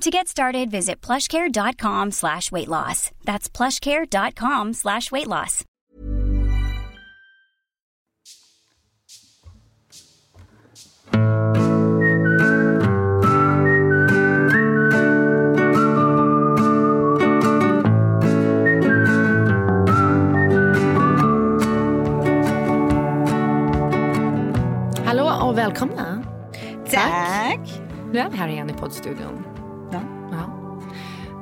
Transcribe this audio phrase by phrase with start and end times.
[0.00, 3.10] To get started, visit plushcare.com slash weight loss.
[3.24, 5.64] That's plushcare.com slash weight loss.
[25.04, 26.24] Hallå och välkomna.
[26.90, 27.60] Tack.
[28.12, 29.44] Nu är vi här igen i poddstudion.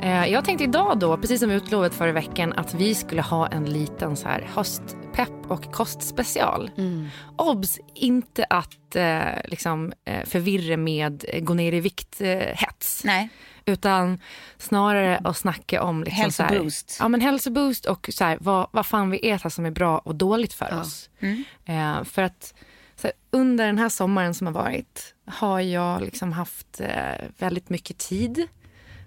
[0.02, 3.64] Eh, Jag tänkte idag då, precis som utlovat förra veckan, att vi skulle ha en
[3.64, 6.70] liten så här höstpepp och kostspecial.
[6.76, 7.08] Mm.
[7.36, 7.78] Obs!
[7.94, 13.04] Inte att eh, liksom, eh, förvirra med eh, gå ner i vikt-hets.
[13.04, 13.28] Nej.
[13.64, 14.18] Utan
[14.58, 16.04] snarare att snacka om...
[16.04, 16.96] Liksom, Hälsoboost.
[17.00, 20.14] Ja, men hälsoboost och så här, vad, vad fan vi äter som är bra och
[20.14, 20.80] dåligt för Ja.
[20.80, 21.10] oss.
[21.20, 21.44] Mm.
[21.64, 22.54] Eh, för att
[23.02, 27.98] här, under den här sommaren som har varit har jag liksom haft eh, väldigt mycket
[27.98, 28.46] tid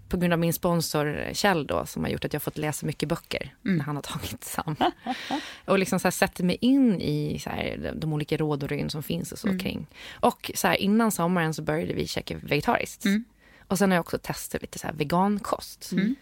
[0.10, 3.10] på grund av min sponsor Kjell då, som har gjort att jag fått läsa mycket
[3.10, 3.78] böcker Mm.
[3.78, 4.76] när han har tagit sam.
[5.66, 8.90] och liksom så här, sätter mig in i så här, de, olika råd och rön
[8.90, 9.60] som finns och så Mm.
[9.60, 9.88] kring.
[10.20, 13.06] Och så här, innan sommaren så började vi käka vegetariskt.
[13.06, 13.24] Mm.
[13.68, 15.92] Och sen har jag också testat lite så här vegankost.
[15.92, 16.16] Mm.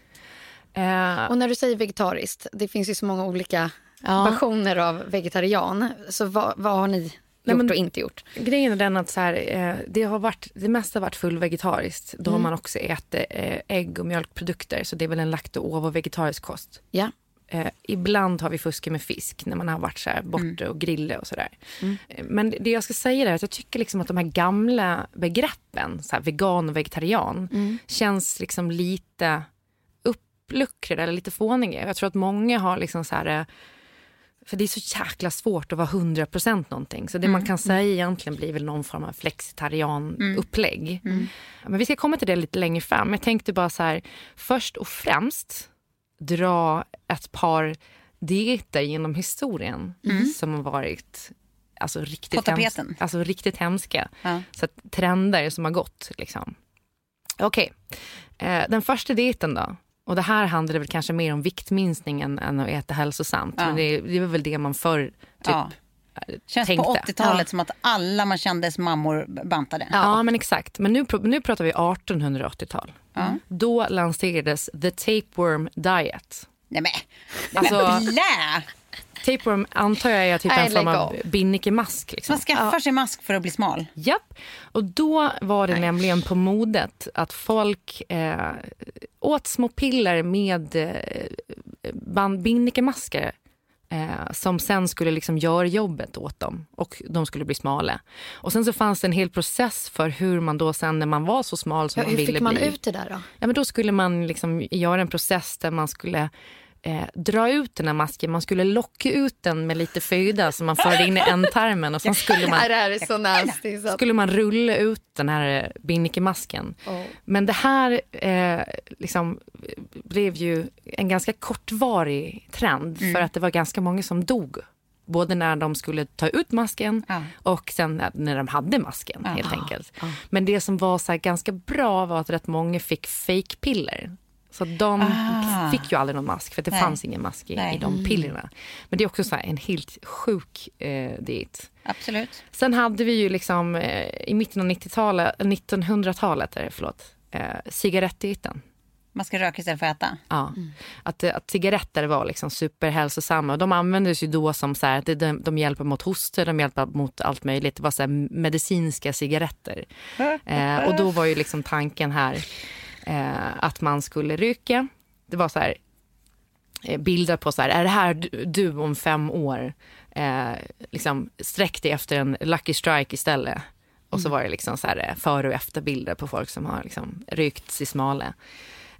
[0.74, 3.70] Eh, Och när du säger vegetariskt, det finns ju så många olika
[4.04, 4.24] Ja.
[4.24, 5.88] versioner av vegetarian.
[6.08, 7.12] Så vad, vad har ni
[7.44, 8.24] gjort men- och inte gjort?
[8.34, 12.14] Grejen är den att så här, eh, det, har varit, det mesta har varit fullvegetariskt.
[12.18, 12.32] Då Mm.
[12.32, 14.84] har man också ätit eh, ägg och mjölkprodukter.
[14.84, 16.82] Så det är väl en lakto ovo vegetarisk kost.
[16.90, 17.10] Ja.
[17.48, 20.78] Eh, ibland har vi fuskat med fisk när man har varit så här borta och
[20.80, 21.48] grillat och sådär.
[21.82, 21.96] Mm.
[22.08, 25.06] Eh, Men det jag ska säga är att jag tycker liksom att de här gamla
[25.12, 27.78] begreppen, så vegan och vegetarian, Mm.
[27.86, 29.42] känns liksom lite
[30.02, 31.86] uppluckrade eller lite fåniga.
[31.86, 33.46] Jag tror att många har liksom så här
[34.46, 37.08] för det är så jäkla svårt att vara 100% någonting.
[37.08, 41.00] Så det man kan säga egentligen blir väl någon form av flexitarian-upplägg.
[41.66, 43.12] Men vi ska komma till det lite längre fram.
[43.12, 44.02] Jag tänkte bara så här,
[44.36, 45.70] först och främst
[46.20, 47.76] dra ett par
[48.20, 49.94] dieter genom historien
[50.34, 51.30] som har varit
[51.80, 52.58] alltså, riktigt, hems-
[52.98, 54.08] alltså, riktigt hemska.
[54.22, 54.42] Ja.
[54.50, 56.10] Så trender som har gått.
[56.18, 56.54] Liksom.
[57.38, 57.72] Okej,
[58.38, 59.76] eh, den första dieten då.
[60.06, 63.54] Och det här handlar väl kanske mer om viktminskning än, än att äta hälsosamt.
[63.58, 63.66] Ja.
[63.66, 65.14] Men det, det var väl det man förr typ,
[65.46, 65.70] Ja.
[66.46, 66.84] Känns tänkte.
[66.84, 69.88] på 80-talet som att alla man kändes mammor bantade.
[69.92, 70.78] Ja, men exakt.
[70.78, 72.92] Men nu, nu pratar vi 1880-tal.
[73.48, 76.48] Då lanserades the tapeworm diet.
[76.68, 76.92] Nej men,
[77.58, 78.62] Alltså- blä!
[79.24, 82.12] Tapeworm antar jag är typ Nej, en form av binnikemask.
[82.12, 82.32] Liksom.
[82.32, 83.86] Man skaffar sig mask för att bli smal.
[83.94, 84.34] Japp.
[84.72, 88.50] Och då var det nämligen på modet att folk eh,
[89.20, 93.32] åt små piller med eh, binnikemasker
[93.88, 98.00] eh, som sen skulle liksom göra jobbet åt dem och de skulle bli smala.
[98.32, 101.24] Och sen så fanns det en hel process för hur man då sen när man
[101.24, 102.66] var så smal som Ja, man hur ville fick man bli.
[102.66, 103.16] ut det där då?
[103.38, 106.30] Ja, men då skulle man liksom göra en process där man skulle
[106.82, 108.30] eh, dra ut den här masken.
[108.30, 112.02] Man skulle locka ut den med lite föda som man förde in i ändtarmen och
[112.02, 113.80] sen skulle man, det här är så nasty.
[113.80, 116.74] Så skulle man rulla ut den här eh, binnikemasken.
[116.86, 117.02] Åh.
[117.24, 118.60] Men det här eh,
[118.98, 119.38] liksom,
[120.04, 124.56] blev ju en ganska kortvarig trend för att det var ganska många som dog.
[125.06, 127.22] Både när de skulle ta ut masken Ja.
[127.42, 129.60] och sen när- de hade masken helt Ja.
[129.62, 129.92] enkelt.
[130.30, 134.16] Men det som var så ganska bra var att rätt många fick fake-piller.
[134.52, 135.70] Så de Ah.
[135.70, 136.80] fick ju aldrig någon mask för det Nej.
[136.80, 138.50] fanns ingen mask i, i de pillerna.
[138.88, 141.70] Men det är också så en helt sjuk eh, diet.
[141.82, 142.44] Absolut.
[142.50, 147.42] Sen hade vi ju liksom eh, i mitten av 90-talet, 1900-talet, är det, förlåt, eh,
[147.66, 148.62] cigarettdieten.
[149.14, 150.16] Man ska röka istället för att äta.
[150.28, 150.52] Ja.
[151.02, 153.52] Att, att cigaretter var liksom superhälsosamma.
[153.52, 156.60] Och de användes ju då som så här, att de, de hjälper mot hoster, de
[156.60, 157.76] hjälper mot allt möjligt.
[157.76, 159.84] Det var så medicinska cigaretter.
[160.44, 162.44] Eh, och då var ju liksom tanken här
[163.06, 164.88] eh, att man skulle röka.
[165.26, 165.74] Det var så här
[166.84, 168.14] eh, bilder på så här, är det här
[168.46, 169.72] du- om fem år?
[170.10, 170.50] Eh,
[170.90, 173.58] liksom, sträck dig efter en lucky strike istället.
[174.10, 176.82] Och så var det liksom så här, eh, före och efterbilder på folk som har
[176.82, 178.32] liksom rykt i smale.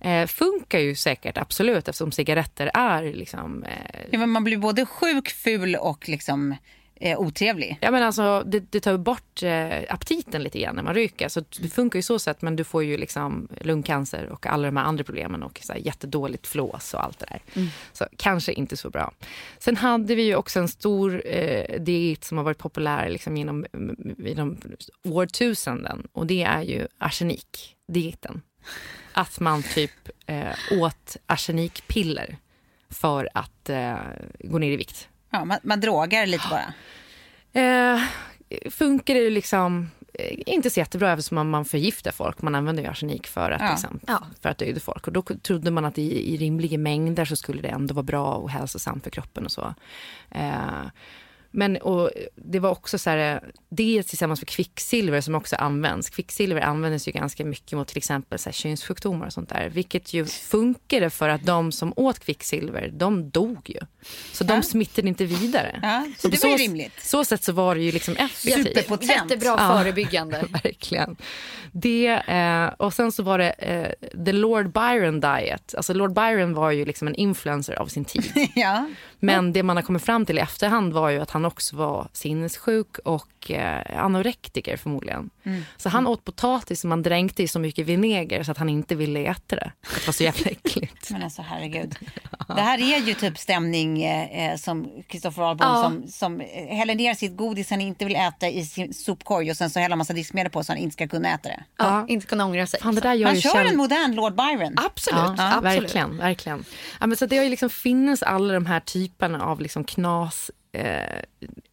[0.01, 3.65] Eh, funkar ju säkert, absolut, eftersom cigaretter är liksom...
[3.65, 6.57] Eh, Ja, men man blir både sjuk, ful och liksom
[7.03, 7.79] eh, otrevlig.
[7.81, 11.29] ja, men alltså, det, det tar bort eh, aptiten lite grann när man röker.
[11.29, 14.77] Så det funkar ju så sätt, men du får ju liksom lungcancer och alla de
[14.77, 17.71] här andra problemen och så här, jättedåligt flås och allt det där.
[17.93, 19.13] Så kanske inte så bra.
[19.59, 23.67] Sen hade vi ju också en stor eh, diet som har varit populär liksom genom,
[24.19, 24.61] genom
[25.05, 28.43] årtusenden och det är ju arsenikdieten.
[29.13, 32.37] Att man typ eh, åt arsenikpiller
[32.91, 33.97] för att eh,
[34.41, 35.09] gå ner i vikt.
[35.33, 36.75] Ja, man, man drogar lite bara.
[37.63, 38.01] Eh,
[38.71, 42.43] funkar det liksom eh, inte så jättebra eftersom man, man förgiftar folk.
[42.43, 43.71] Man använder ju arsenik för att, Ja.
[43.71, 44.23] liksom, Ja.
[44.43, 45.07] för att döda folk.
[45.07, 48.35] Och då trodde man att i, i rimliga mängder så skulle det ändå vara bra
[48.35, 49.75] och hälsosamt för kroppen och så.
[50.31, 50.87] Eh,
[51.53, 56.11] men och det var också så här, det tillsammans med kvicksilver som också används.
[56.11, 59.69] Kvicksilver användes ju ganska mycket mot till exempel så här, könssjukdomar och sånt där.
[59.69, 63.79] Vilket ju funkade för att de som åt kvicksilver, de dog ju.
[64.33, 65.79] Så de smittade inte vidare.
[65.83, 66.93] Ja, så det var ju så, rimligt.
[67.05, 68.67] så sätt så var det ju liksom effektivt.
[68.67, 69.11] Superpotent.
[69.31, 69.79] Jättebra Ja.
[69.79, 70.45] förebyggande.
[70.65, 71.17] Verkligen.
[71.73, 75.75] Det, eh, och sen så var det eh, the Lord Byron diet.
[75.77, 78.33] Alltså Lord Byron var ju liksom en influencer av sin tid.
[78.55, 78.89] Ja.
[79.25, 82.09] Men det man har kommit fram till i efterhand var ju att han också var
[82.13, 85.31] sinnessjuk och eh, anorektiker förmodligen.
[85.77, 88.95] Så han åt potatis som man dränkte i så mycket vinäger så att han inte
[88.95, 89.73] ville äta det.
[89.95, 91.11] Det var så jävla äckligt.
[91.11, 91.95] Men alltså herregud.
[92.49, 95.83] Det här är ju typ stämning eh, eh, som Kristoffer Ahlbom Ja.
[95.83, 99.71] som, som häller ner sitt godis han inte vill äta i sin sopkorg och sen
[99.71, 101.65] så häller han massa diskmedel på så han inte ska kunna äta det.
[101.79, 102.81] Ja, inte kunna ångra sig.
[102.81, 104.75] Fan, det där gör Han ju kör en modern Lord Byron.
[104.77, 105.19] Absolut.
[105.39, 105.83] Ja, absolut.
[105.83, 106.17] verkligen.
[106.19, 106.65] verkligen.
[107.01, 110.51] Ja, men så det har ju liksom funnits alla de här typerna av liksom knas
[110.73, 111.03] eh,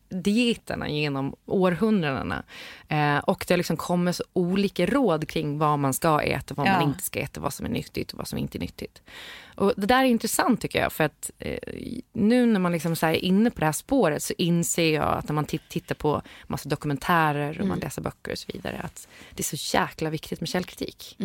[0.10, 2.44] dieterna genom århundradena.
[2.88, 6.72] Eh, och det liksom kommit så olika råd kring vad man ska äta, vad Ja.
[6.72, 9.02] man inte ska äta, vad som är nyttigt och vad som inte är nyttigt.
[9.56, 11.58] Och det där är intressant tycker jag, för att eh,
[12.14, 15.28] nu när man liksom så är inne på det här spåret så inser jag att
[15.30, 19.08] när man tit- tittar på massa dokumentärer och man läser böcker och så vidare, att
[19.34, 21.18] det är så jäkla viktigt med källkritik.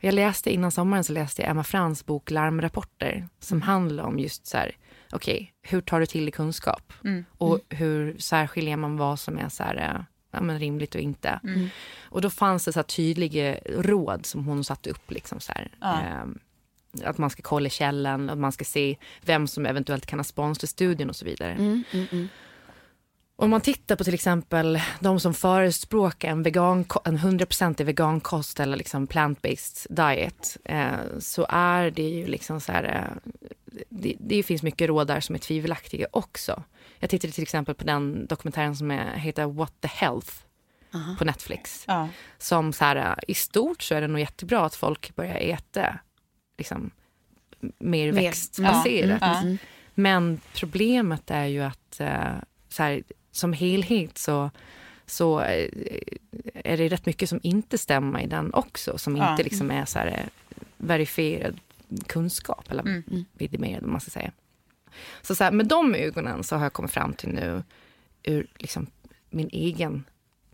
[0.00, 4.46] Jag läste innan sommaren så läste jag Emma Frans bok Larmrapporter som handlar om just
[4.46, 4.76] så här,
[5.12, 6.92] okej, hur tar du till dig kunskap?
[7.38, 10.00] Och hur särskiljer man vad som är så här, eh,
[10.30, 11.40] ja, men rimligt och inte?
[12.00, 15.70] Och då fanns det så tydliga råd som hon satte upp liksom så här.
[16.22, 16.38] ehm,
[17.04, 20.70] att man ska kolla källan, att man ska se vem som eventuellt kan ha sponsrat
[20.70, 21.82] studien och så vidare.
[23.38, 28.76] Om man tittar på till exempel de som förespråkar en, vegan, en 100% vegankost eller
[28.76, 32.84] liksom plant-based diet eh, så är det ju liksom så här...
[32.84, 33.32] Eh,
[33.88, 36.62] det, det finns mycket råd där som är tvivelaktiga också.
[36.98, 40.32] Jag tittade till exempel på den dokumentären som är, heter What the Health
[41.18, 41.84] på Netflix.
[41.86, 42.08] Ja.
[42.38, 45.98] Som så här, eh, i stort så är det nog jättebra att folk börjar äta
[46.58, 46.90] liksom,
[47.60, 48.12] mer, Mer.
[48.12, 49.18] växtbaserat.
[49.20, 49.40] Ja.
[49.40, 49.58] Mm.
[49.94, 52.34] Men problemet är ju att eh,
[52.68, 53.02] så här,
[53.36, 54.50] som helhet så,
[55.06, 55.68] så eh,
[56.54, 58.98] är det rätt mycket som inte stämmer i den också.
[58.98, 59.30] Som Ja.
[59.30, 61.60] inte liksom är så här, eh, verifierad
[62.06, 63.24] kunskap eller Mm.
[63.32, 64.32] vidimerad om man ska säga.
[65.22, 67.62] Så, så här, med de ögonen så har jag kommit fram till nu
[68.22, 68.86] ur liksom,
[69.30, 70.04] min egen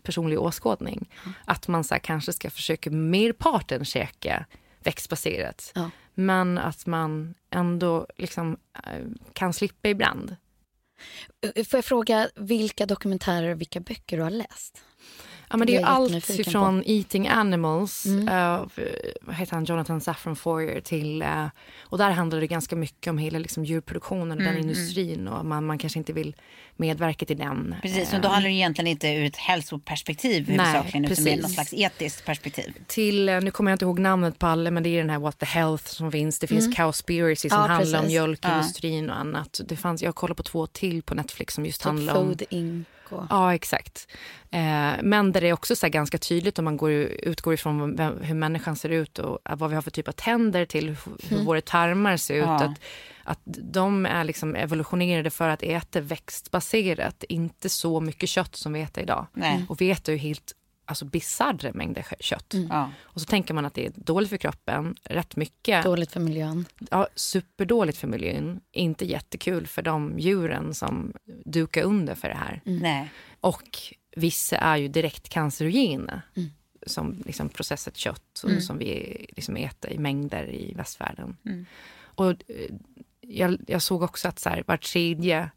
[0.03, 1.09] personliga åskådning.
[1.45, 4.45] Att man så här, kanske ska försöka merparten käka
[4.83, 5.71] växtbaserat.
[5.75, 5.89] Ja.
[6.13, 10.35] Men att man ändå liksom, eh, kan slippa ibland.
[11.43, 14.83] Eh, eh, får jag fråga vilka dokumentärer och vilka böcker du har läst?
[15.53, 18.27] Ja, men det är är allt jättenyfiken ifrån Eating Animals, Mm.
[18.27, 18.61] eh,
[19.21, 21.21] vad heter han, Jonathan Safran Foer, till...
[21.21, 21.45] eh,
[21.79, 25.45] och där handlar det ganska mycket om hela liksom, djurproduktionen och Mm, den industrin och
[25.45, 26.35] man, man kanske inte vill
[26.75, 27.75] medverka till den.
[27.81, 31.51] Precis, Eh, men då handlar det egentligen inte ur ett hälsoperspektiv huvudsakligen utan mer något
[31.51, 32.73] slags etiskt perspektiv.
[32.87, 35.39] till, nu kommer jag inte ihåg namnet på alla, men det är den här What
[35.39, 36.39] the Health som finns.
[36.39, 37.71] Det finns Cowspiracy som Mm.
[37.71, 38.13] Ja, handlar om precis.
[38.19, 39.61] mjölkindustrin och annat.
[39.67, 42.27] Det fanns, jag kollar på två till på Netflix som just Typ handlar om...
[42.27, 42.87] Food Inc.
[43.11, 43.23] Och...
[43.29, 44.07] Ja, exakt.
[44.51, 48.21] Eh, men där det är också så ganska tydligt om man går, utgår ifrån vem,
[48.21, 50.97] hur människan ser ut och vad vi har för typ av tänder till hur,
[51.29, 52.43] hur våra tarmar ser ut.
[52.43, 52.55] Ja.
[52.55, 52.79] Att,
[53.23, 58.81] att de är liksom evolutionerade för att äta växtbaserat, inte så mycket kött som vi
[58.81, 59.27] äter idag.
[59.33, 59.65] Nej.
[59.69, 60.53] Och vi äter ju helt
[60.85, 62.53] alltså, bisarra mängder kött.
[62.69, 62.91] Ja.
[63.01, 65.83] Och så tänker man att det är dåligt för kroppen, rätt mycket.
[65.83, 66.65] Dåligt för miljön.
[66.91, 71.13] Ja, superdåligt för miljön, inte jättekul för de djuren som
[71.45, 72.61] dukar under för det här.
[72.63, 73.11] Nej.
[73.39, 73.69] Och
[74.15, 76.21] vissa är ju direkt cancerogena.
[76.85, 81.37] Som liksom processat kött och som vi liksom äter i mängder i västvärlden.
[82.15, 82.35] Och eh,
[83.21, 85.49] jag, jag såg också att så här, var tredje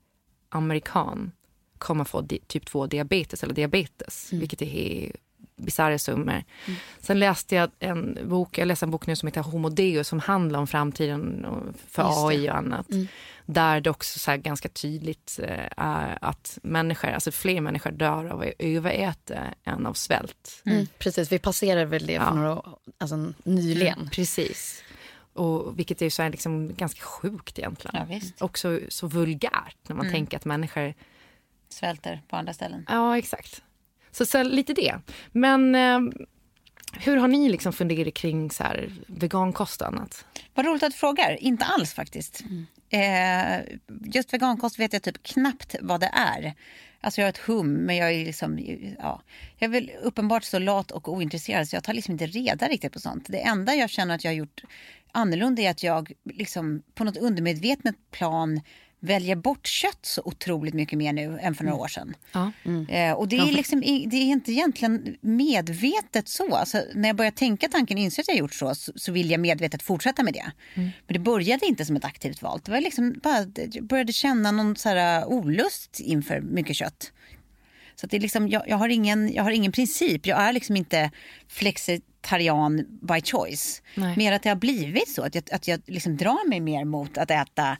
[0.49, 1.33] amerikan
[1.78, 5.12] kommer få di, typ 2 diabetes eller diabetes, vilket är
[5.56, 6.45] bisarra summor.
[7.00, 10.21] Sen läste jag en bok, jag läste en bok nu som heter Homo Deus som
[10.21, 11.47] handlar om framtiden
[11.88, 12.28] för.
[12.28, 12.87] AI och annat.
[13.47, 18.25] Där det också så här ganska tydligt eh, är att människor, alltså fler människor dör
[18.25, 20.62] av att överäta än av svält.
[20.66, 20.87] Mm.
[20.99, 22.35] Precis, vi passerade väl det för Ja.
[22.35, 22.62] några,
[22.99, 24.11] alltså, nyligen.
[24.12, 24.83] Precis.
[25.33, 27.97] Och, vilket är så här liksom ganska sjukt egentligen.
[27.97, 28.42] Ja, visst.
[28.42, 30.95] Också så vulgärt när man tänker att människor
[31.76, 32.87] Svälter på andra ställen.
[32.88, 33.62] Ja, exakt.
[34.11, 34.95] Så, så lite det.
[35.33, 36.00] Men eh,
[36.92, 40.25] hur har ni liksom funderat kring så här, vegankost och annat?
[40.54, 41.42] Vad roligt att du frågar.
[41.42, 42.45] Inte alls faktiskt.
[42.88, 43.61] Eh,
[44.04, 46.54] just vegankost vet jag typ knappt vad det är.
[47.00, 48.59] Alltså jag har ett hum, men jag är liksom,
[48.99, 49.23] ja.
[49.56, 52.92] Jag är väl uppenbart så lat och ointresserad så jag tar liksom inte reda riktigt
[52.92, 53.25] på sånt.
[53.28, 54.62] Det enda jag känner att jag har gjort
[55.12, 58.61] annorlunda är att jag liksom på något undermedvetet plan
[59.00, 62.15] väljer bort kött så otroligt mycket mer nu än för några år sedan.
[62.33, 62.53] Ja.
[62.88, 66.57] Eh, och det är, liksom, det är inte egentligen medvetet så.
[66.57, 69.41] Alltså, när jag börjar tänka tanken, inser att jag gjort så, så, så vill jag
[69.41, 70.53] medvetet fortsätta med det.
[70.75, 72.61] Men det började inte som ett aktivt val.
[72.65, 77.12] Det var liksom bara, jag började känna någon så här, uh, olust inför mycket kött.
[77.95, 80.26] Så att det är liksom, jag, jag, har ingen, jag har ingen princip.
[80.26, 81.11] Jag är liksom inte
[81.49, 83.83] flexitarian by choice.
[83.95, 84.17] Nej.
[84.17, 85.23] Mer att det har blivit så.
[85.23, 87.76] Att jag, att jag liksom drar mig mer mot att äta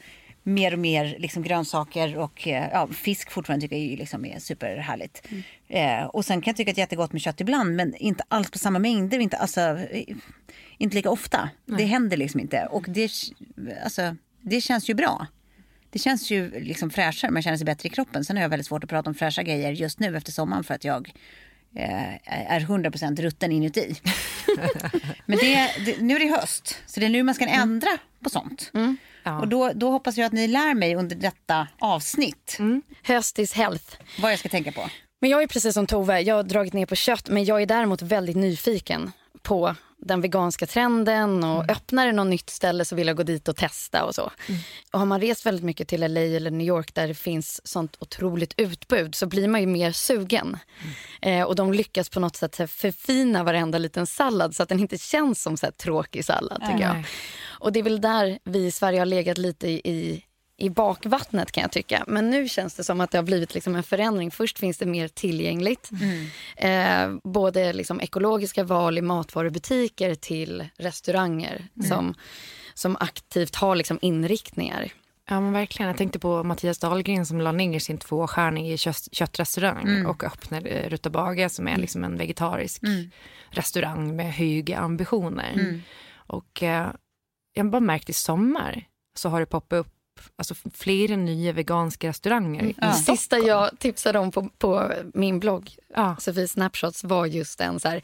[0.47, 5.29] mer och mer liksom grönsaker och eh, ja, fisk fortfarande tycker jag liksom är superhärligt.
[5.69, 8.25] Eh, och sen kan jag tycka att det är jättegott med kött ibland men inte
[8.29, 9.19] alls på samma mängder.
[9.19, 9.79] Inte, alltså,
[10.79, 11.51] inte lika ofta.
[11.65, 12.67] Det händer liksom inte.
[12.71, 13.11] Och det,
[13.85, 15.27] alltså, det känns ju bra.
[15.91, 18.25] Det känns ju liksom fräschare, man känner sig bättre i kroppen.
[18.25, 20.75] Sen har jag väldigt svårt att prata om fräscha grejer just nu efter sommaren för
[20.75, 21.13] att jag
[21.77, 23.95] eh, är 100% rutten inuti.
[25.27, 28.31] Men det, det, nu är det höst, så det är nu man ska ändra på
[28.31, 28.71] sånt.
[29.27, 29.41] Ja.
[29.41, 32.59] Och då, då hoppas jag att ni lär mig under detta avsnitt
[33.03, 33.97] Höst is health.
[34.21, 34.91] vad jag ska tänka på.
[35.21, 37.67] Men jag är precis som Tove, jag har dragit ner på kött men jag är
[37.67, 43.07] däremot väldigt nyfiken på den veganska trenden och öppnar det något nytt ställe så vill
[43.07, 44.31] jag gå dit och testa och så.
[44.93, 47.97] Och har man rest väldigt mycket till LA eller New York där det finns sånt
[48.01, 50.59] otroligt utbud så blir man ju mer sugen.
[51.23, 54.99] Eh, och de lyckas på något sätt förfina varenda liten sallad så att den inte
[54.99, 57.05] känns som så tråkig sallad tycker jag.
[57.61, 60.25] Och det är väl där vi i Sverige har legat lite i,
[60.59, 62.05] i bakvattnet kan jag tycka.
[62.07, 64.31] Men nu känns det som att det har blivit liksom en förändring.
[64.31, 65.91] Först finns det mer tillgängligt.
[66.57, 72.15] Eh, både liksom ekologiska val i matvarubutiker till restauranger som,
[72.75, 74.93] som aktivt har liksom inriktningar.
[75.29, 75.89] Ja men verkligen.
[75.89, 80.91] Jag tänkte på Mattias Dahlgren som la ner sin tvåstjärnig kött, köttrestaurang och öppnade eh,
[80.91, 82.83] Rutabaga som är liksom en vegetarisk
[83.51, 85.81] restaurang med höga ambitioner.
[86.15, 86.89] Och eh,
[87.57, 88.85] jag har bara märkt i sommar
[89.17, 89.93] så har det poppat upp
[90.37, 93.03] alltså, flera nya veganska restauranger i Det Stockholm.
[93.17, 96.17] sista jag tipsade om på, på min blogg, Ja.
[96.21, 98.03] Sofie Snapshots, var just en så här,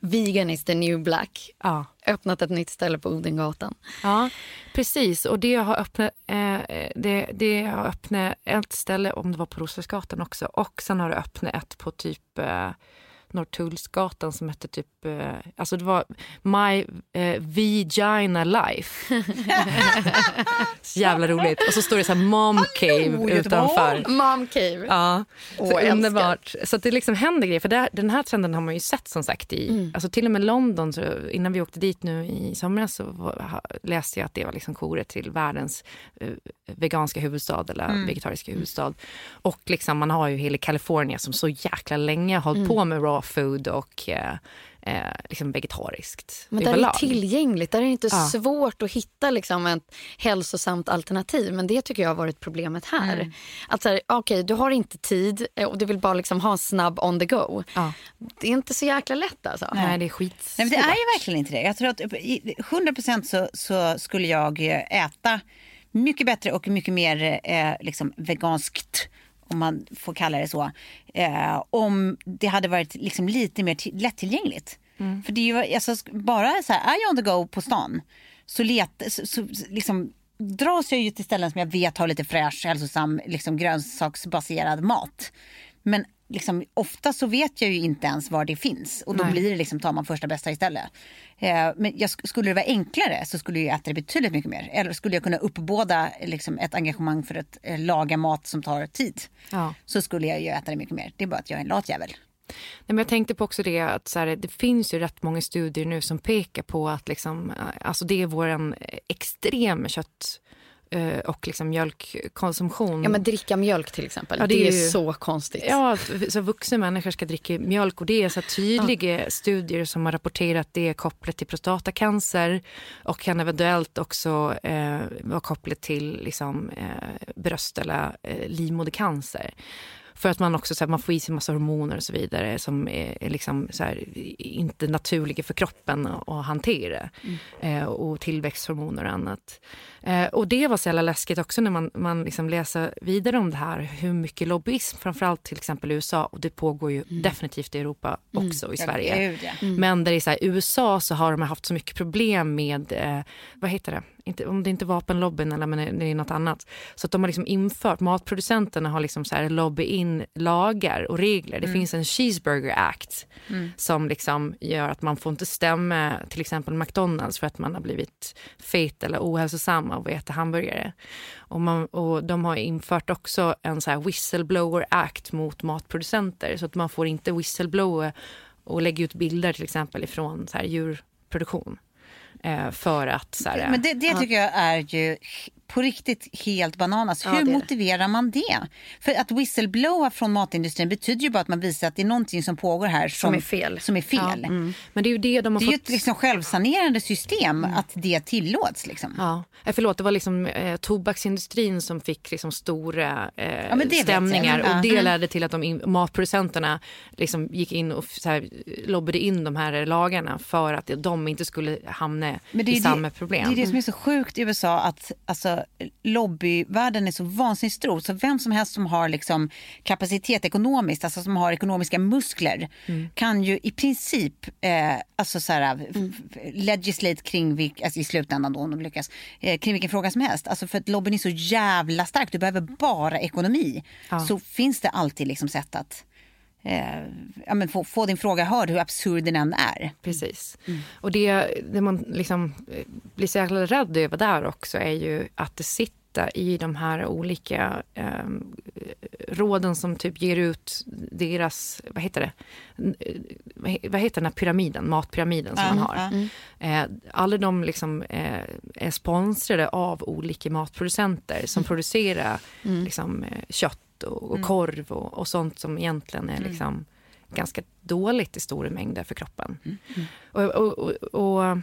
[0.00, 1.50] vegan is the new black.
[1.62, 1.84] Ja.
[2.06, 3.74] Öppnat ett nytt ställe på Odengatan.
[4.02, 4.30] Ja,
[4.74, 5.24] precis.
[5.24, 6.58] Och det har öppnat, eh,
[6.96, 10.46] det, det har öppnat ett ställe, om det var på Roslagsgatan också.
[10.46, 12.70] Och sen har det öppnat ett på typ eh,
[13.34, 16.04] Norrtullsgatan som hette typ, eh, alltså det var
[16.42, 19.22] My eh, Vagina Life.
[20.82, 21.58] så jävla roligt.
[21.68, 23.32] Och så står det så här Mom Cave Göteborg!
[23.38, 24.04] utanför.
[24.08, 24.86] Mom cave.
[24.88, 25.24] Ja,
[25.58, 25.92] Åh, så älskar.
[25.96, 26.54] underbart.
[26.64, 27.60] Så att det liksom händer grejer.
[27.60, 29.90] För det, den här trenden har man ju sett som sagt i, Mm.
[29.94, 33.60] alltså till och med London, så innan vi åkte dit nu i somras så var,
[33.82, 35.84] läste jag att det var liksom koret till världens
[36.20, 36.28] eh,
[36.76, 38.06] veganska huvudstad eller Mm.
[38.06, 38.94] vegetariska huvudstad.
[39.30, 42.62] Och liksom man har ju hela California som så jäkla länge har Mm.
[42.62, 44.34] hållit på med raw food och eh,
[44.82, 47.70] eh, liksom vegetariskt Men där är tillgängligt.
[47.70, 48.28] Där är det inte Ja.
[48.32, 51.52] svårt att hitta liksom ett hälsosamt alternativ.
[51.52, 53.14] Men det tycker jag har varit problemet här.
[53.14, 53.32] Mm.
[53.68, 56.52] Att så här, okej, du har inte tid eh, och du vill bara liksom ha
[56.52, 57.62] en snabb on the go.
[57.74, 57.92] Ja.
[58.40, 59.66] Det är inte så jäkla lätt alltså.
[59.74, 60.54] Nej, det är skit.
[60.58, 61.62] Nej, men det är ju verkligen inte det.
[61.62, 65.40] Jag tror att i 100% så, så skulle jag eh, äta
[65.90, 69.08] mycket bättre och mycket mer eh, liksom veganskt
[69.48, 70.70] om man får kalla det så,
[71.14, 74.78] eh, om det hade varit liksom lite mer till, lättillgängligt.
[74.98, 75.22] Mm.
[75.22, 78.00] För det är ju alltså, bara så här, är jag on the go på stan
[78.46, 82.24] så, let, så, så liksom, dras jag ju till ställen som jag vet har lite
[82.24, 85.32] fräsch, hälsosam, liksom grönsaksbaserad mat.
[85.82, 89.32] Men liksom, ofta så vet jag ju inte ens var det finns och då Nej.
[89.32, 90.84] blir det liksom, tar man första bästa istället.
[91.42, 94.70] Eh, men jag, skulle det vara enklare så skulle jag äta det betydligt mycket mer.
[94.72, 98.86] Eller skulle jag kunna uppbåda liksom, ett engagemang för att eh, laga mat som tar
[98.86, 99.20] tid.
[99.50, 99.74] Ja.
[99.84, 101.12] Så skulle jag ju äta det mycket mer.
[101.16, 102.12] Det är bara att jag är en lat jävel.
[102.48, 105.40] Nej, men jag tänkte på också det att så här, det finns ju rätt många
[105.40, 108.76] studier nu som pekar på att liksom, eh, alltså det är vår
[109.08, 110.40] extrem kött
[111.24, 113.02] och liksom mjölkkonsumtion.
[113.02, 114.38] Ja, men dricka mjölk till exempel.
[114.40, 115.64] Ja, det, det, är, ju, så konstigt.
[115.68, 115.96] Ja,
[116.28, 119.30] så vuxna människor ska dricka mjölk och det är så tydliga ja.
[119.30, 122.62] studier som har rapporterat det är kopplat till prostatacancer
[123.04, 129.54] och kan eventuellt också eh, vara kopplat till liksom, eh, bröst eller eh, livmodercancer.
[130.14, 132.58] För att man också så här, man får i sig massa hormoner och så vidare
[132.58, 137.10] som är, är liksom så här, inte naturliga för kroppen att hantera.
[137.22, 137.38] Mm.
[137.60, 139.60] Eh, och tillväxthormoner och annat.
[140.02, 143.50] Eh, och det var så jävla läskigt också när man, man liksom läser vidare om
[143.50, 143.78] det här.
[143.78, 147.22] Hur mycket lobbyism, framförallt till exempel i USA och det pågår ju mm.
[147.22, 148.46] definitivt i Europa mm.
[148.46, 148.74] också mm.
[148.74, 149.38] i Sverige.
[149.42, 149.80] Ja, mm.
[149.80, 153.20] Men där i så här, USA så har de haft så mycket problem med, eh,
[153.54, 154.02] vad heter det?
[154.24, 156.66] inte, om det inte är vapenlobbyn eller men det är något annat.
[156.94, 161.18] Så att de har liksom infört, matproducenterna har liksom så här lobby in lagar och
[161.18, 161.60] regler.
[161.60, 161.78] Det mm.
[161.78, 163.70] finns en cheeseburger act mm.
[163.76, 167.80] som liksom gör att man får inte stämma till exempel McDonalds för att man har
[167.80, 170.92] blivit fet eller ohälsosam av att äta hamburgare.
[171.36, 176.66] Och, man, och de har infört också en så här whistleblower act mot matproducenter så
[176.66, 178.12] att man får inte whistleblower
[178.64, 181.78] och lägga ut bilder till exempel ifrån så här djurproduktion.
[182.42, 183.34] Eh, för att...
[183.34, 185.16] Så här, Men det, det tycker jag är ju
[185.74, 187.26] på riktigt helt bananas.
[187.26, 188.68] Hur ja, motiverar man det?
[189.00, 192.42] För att whistleblowa från matindustrin betyder ju bara att man visar att det är någonting
[192.42, 193.80] som pågår här som, som är fel.
[193.80, 194.20] Som är fel.
[194.42, 194.74] Ja, mm.
[194.92, 195.74] Men det är ju det de har det fått...
[195.74, 197.78] är ju ett liksom självsanerande system mm.
[197.78, 198.86] att det tillåts.
[198.86, 199.14] Liksom.
[199.18, 199.44] Ja.
[199.64, 204.82] Eh, förlåt, det var liksom eh, tobaksindustrin som fick liksom stora eh, ja, stämningar och
[204.82, 205.04] det mm.
[205.04, 208.48] ledde till att de matproducenterna liksom gick in och så här,
[208.86, 213.44] lobbade in de här lagarna för att de inte skulle hamna i samma problem.
[213.48, 215.61] Det är det som är så sjukt i USA att alltså,
[216.02, 219.50] lobbyvärlden är så vansinnigt stor så vem som helst som har liksom
[219.82, 223.08] kapacitet ekonomiskt, alltså som har ekonomiska muskler mm.
[223.14, 226.12] kan ju i princip eh, alltså så här, mm.
[226.54, 230.20] legislate kring, vilk, alltså i slutändan då om de lyckas, eh, kring vilken fråga som
[230.20, 230.48] helst.
[230.48, 233.84] Alltså för att lobbyn är så jävla stark, du behöver bara ekonomi.
[234.10, 234.20] Ja.
[234.20, 236.04] Så finns det alltid liksom sätt att
[236.62, 237.02] eh,
[237.46, 239.90] ja, men få, få, din fråga hörd, hur absurd den än är.
[240.02, 240.58] Precis.
[240.66, 240.80] Mm.
[240.94, 245.28] Och det, det man liksom eh, blir så jäkla rädd över där också är ju
[245.34, 248.24] att det sitter i de här olika eh,
[249.28, 252.32] råden som typ ger ut deras, vad heter det,
[253.88, 255.96] vad heter den här pyramiden, matpyramiden som mm, man har.
[255.96, 256.28] Mm.
[256.58, 258.40] Eh, alla de liksom, eh,
[258.74, 261.66] är sponsrade av olika matproducenter som mm.
[261.66, 262.84] producerar mm.
[262.84, 263.44] liksom, eh,
[264.02, 264.48] och, och mm.
[264.48, 266.48] korv och, och, sånt som egentligen är mm.
[266.48, 266.84] liksom
[267.34, 269.58] ganska dåligt i stora mängder för kroppen.
[269.64, 269.78] Mm.
[269.96, 270.50] mm.
[270.50, 270.78] Och,
[271.14, 271.58] och,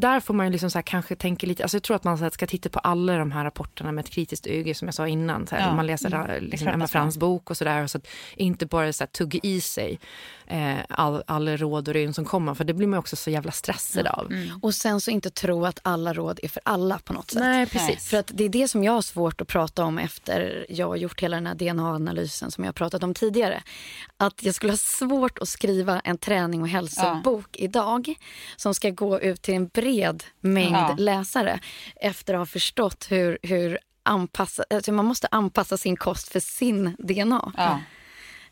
[0.00, 2.46] där får man ju liksom så kanske tänka lite, alltså jag tror att man ska
[2.46, 5.46] titta på alla de här rapporterna med ett kritiskt öga som jag sa innan.
[5.46, 5.74] Så här, ja.
[5.74, 6.44] Man läser mm.
[6.44, 7.86] liksom Emma Frans bok och sådär.
[7.86, 9.98] Så att inte bara så här, tugga i sig
[10.46, 13.52] eh, all, all råd och rön som kommer för det blir man också så jävla
[13.52, 14.32] stressad av.
[14.32, 14.58] Mm.
[14.62, 17.42] Och sen så inte tro att alla råd är för alla på något sätt.
[17.42, 18.08] Nej, precis.
[18.08, 20.96] För att det är det som jag har svårt att prata om efter jag har
[20.96, 23.62] gjort hela den här DNA-analysen som jag har pratat om tidigare.
[24.16, 27.64] Att jag skulle ha svårt att skriva en träning och hälsobok ja.
[27.64, 28.14] idag
[28.56, 29.83] som ska gå ut till en bred
[30.40, 30.94] mängd ja.
[30.98, 31.60] läsare
[31.96, 36.96] efter att ha förstått hur, hur anpassa, alltså man måste anpassa sin kost för sin
[36.98, 37.52] DNA.
[37.56, 37.80] Ja.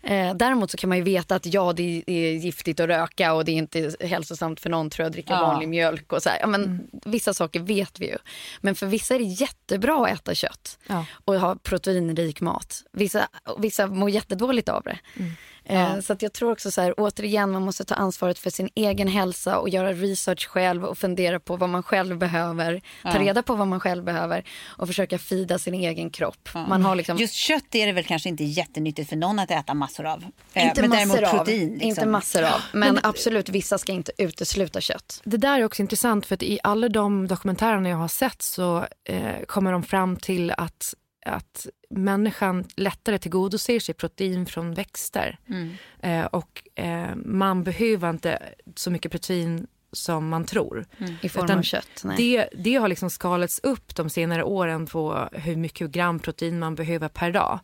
[0.04, 3.44] Eh, däremot så kan man ju veta att ja, det är giftigt att röka och
[3.44, 5.40] det är inte hälsosamt för någon tror jag, att dricka ja.
[5.40, 6.12] vanlig mjölk.
[6.12, 6.86] Och så ja, men mm.
[7.04, 8.16] Vissa saker vet vi ju.
[8.60, 11.06] Men för vissa är det jättebra att äta kött ja.
[11.24, 12.84] och ha proteinrik mat.
[12.92, 14.98] Vissa, vissa mår jättedåligt av det.
[15.16, 15.32] Mm.
[15.64, 16.02] Eh, ja.
[16.02, 19.08] Så att jag tror också så här, återigen, man måste ta ansvaret för sin egen
[19.08, 22.82] hälsa och göra research själv och fundera på vad man själv behöver.
[23.02, 23.12] Ja.
[23.12, 26.48] Ta reda på vad man själv behöver och försöka fida sin egen kropp.
[26.54, 26.66] Ja.
[26.66, 27.18] Man har liksom...
[27.18, 30.24] Just kött är det väl kanske inte jättenyttigt för någon att äta massor av.
[30.52, 31.30] Eh, inte men massor av.
[31.30, 31.88] Protein, liksom.
[31.88, 32.60] Inte massor av.
[32.72, 35.20] Men absolut, vissa ska inte utesluta kött.
[35.24, 38.86] Det där är också intressant för att i alla de dokumentärerna jag har sett så
[39.04, 45.38] eh, kommer de fram till att att människan lättare tillgodoser sig protein från växter.
[45.48, 45.74] Mm.
[46.00, 48.38] Eh, och eh, man behöver inte
[48.76, 50.86] så mycket protein som man tror.
[51.22, 52.02] I form Utan av kött?
[52.04, 52.16] Nej.
[52.16, 56.74] Det, det har liksom skalats upp de senare åren på hur mycket gram protein man
[56.74, 57.60] behöver per dag.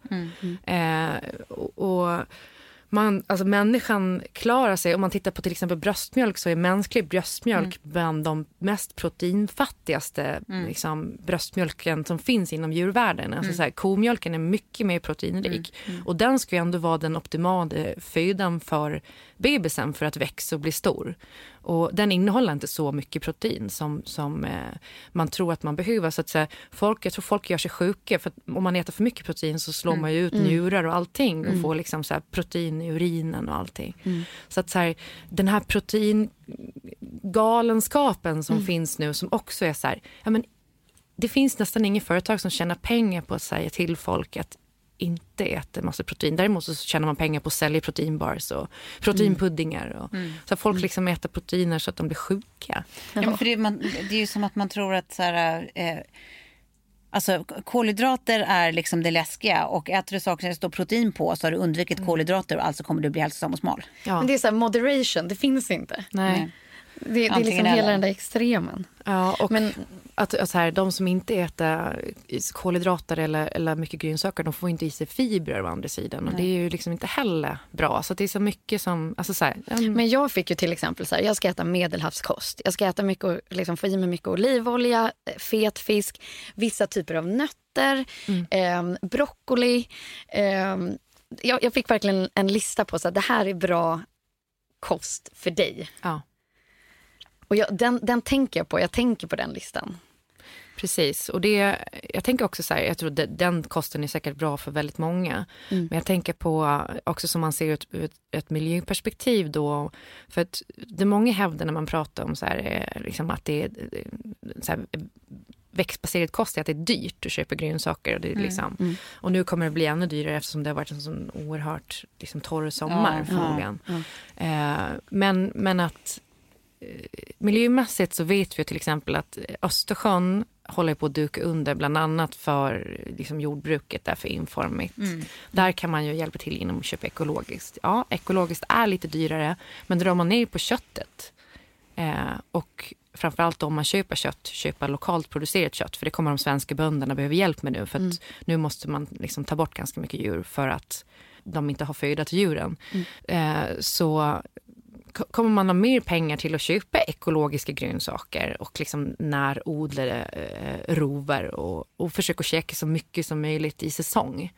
[0.65, 2.21] Eh, och, och
[2.89, 7.09] man, alltså människan klarar sig, om man tittar på till exempel bröstmjölk så är mänsklig
[7.09, 13.35] bröstmjölk bland de mest proteinfattigaste liksom, bröstmjölken som finns inom djurvärlden.
[13.35, 15.75] Alltså, så här, komjölken är mycket mer proteinrik.
[16.05, 19.03] Och den ska ju ändå vara den optimala födan för
[19.37, 21.15] bebisen för att växa och bli stor.
[21.63, 24.51] Och den innehåller inte så mycket protein som, som eh,
[25.13, 26.11] man tror att man behöver.
[26.11, 28.77] Så att, så här, folk, jag tror folk gör sig sjuka för att om man
[28.77, 32.05] äter för mycket protein så slår man ju ut njurar och allting och får liksom
[32.05, 33.97] så här, protein i urinen och allting.
[34.49, 34.95] Så att så här,
[35.29, 40.45] den här proteingalenskapen som finns nu som också är så här, ja, men
[41.17, 44.57] det finns nästan inget företag som tjänar pengar på att säga till folk att
[44.99, 46.37] inte äta massa protein.
[46.37, 48.69] Däremot så tjänar man pengar på att sälja proteinbars och
[49.01, 49.89] proteinpuddingar.
[49.91, 50.11] Och,
[50.45, 52.85] Så att folk liksom äter proteiner så att de blir sjuka.
[53.13, 55.71] Ja, men för det, man, det är ju som att man tror att så här,
[55.75, 55.97] eh,
[57.11, 61.37] alltså, kolhydrater är liksom det läskiga och äter du saker som det står protein på
[61.37, 63.83] så har du undvikit kolhydrater och alltså kommer du bli hälsosam och smal.
[64.05, 64.19] Ja.
[64.19, 66.05] Men det är så här, moderation, det finns inte.
[66.13, 66.51] Nej.
[67.01, 67.71] Det, det är liksom eller.
[67.77, 68.87] hela den där extremen.
[69.05, 69.73] Ja, och Men-
[70.19, 72.01] att, att så här, de som inte äter
[72.53, 76.29] kolhydrater eller, eller mycket grönsaker de får inte i sig fibrer å andra sidan.
[76.29, 78.03] Och det är ju liksom inte heller bra.
[78.03, 79.15] Så att det är så mycket som...
[79.17, 81.65] Alltså så här, mm, Men jag fick ju till exempel så här, jag ska äta
[81.65, 82.63] medelhavskost.
[82.65, 86.21] Jag ska äta mycket, liksom få i mig mycket olivolja, eh, fet fisk,
[86.55, 88.05] vissa typer av nötter,
[88.51, 89.89] eh, broccoli.
[90.29, 90.77] Eh,
[91.43, 94.01] jag, jag fick verkligen en lista på att det här är bra
[94.81, 95.91] kost för dig.
[96.03, 96.23] ja,
[97.49, 98.81] Och jag, den, den tänker jag på.
[98.81, 99.97] Jag tänker på den listan.
[100.77, 101.29] precis.
[101.29, 101.79] Och det,
[102.15, 105.47] jag tänker också så här, jag tror den kosten är säkert bra för väldigt många.
[105.69, 109.91] Men jag tänker på också som man ser ut ur ett, ett miljöperspektiv då.
[110.29, 113.63] För att det många hävdar när man pratar om så här, eh, liksom att det
[113.63, 114.03] är eh,
[114.63, 114.81] så här,
[115.71, 118.15] växtbaserad kost är att det är dyrt att köpa grönsaker.
[118.15, 120.91] Och, det är liksom, och nu kommer det bli ännu dyrare eftersom det har varit
[120.91, 123.79] en sån oerhört liksom, torr sommar Ja, förmodligen.
[124.37, 126.21] Eh, men, men att
[127.39, 132.35] miljömässigt så vet vi till exempel att Östersjön håller på att duka under bland annat
[132.35, 134.95] för liksom, jordbruket där för informigt.
[135.51, 137.79] Där kan man ju hjälpa till genom att köpa ekologiskt.
[137.83, 141.33] Ja, ekologiskt är lite dyrare men drar man ner på köttet
[141.97, 146.39] eh, och framförallt om man köper kött, köpa lokalt producerat kött för det kommer de
[146.39, 150.01] svenska bönderna behöva hjälp med nu för att nu måste man liksom ta bort ganska
[150.01, 151.05] mycket djur för att
[151.45, 152.77] de inte har föda till djuren.
[153.29, 154.43] Eh, så
[155.31, 161.55] kommer man ha mer pengar till att köpa ekologiska grönsaker och liksom närodlade eh, rover
[161.55, 164.53] och, och försöka käka så mycket som möjligt i säsong.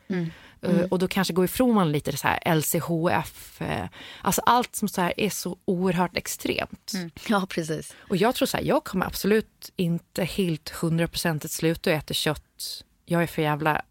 [0.61, 3.85] Eh, och då kanske gå ifrån man lite så här LCHF, eh,
[4.21, 6.91] alltså allt som så här är så oerhört extremt.
[7.27, 7.95] Ja, precis.
[8.09, 12.83] Och jag tror så här, jag kommer absolut inte helt hundraprocentigt sluta äta kött.
[13.05, 13.81] Jag är för jävla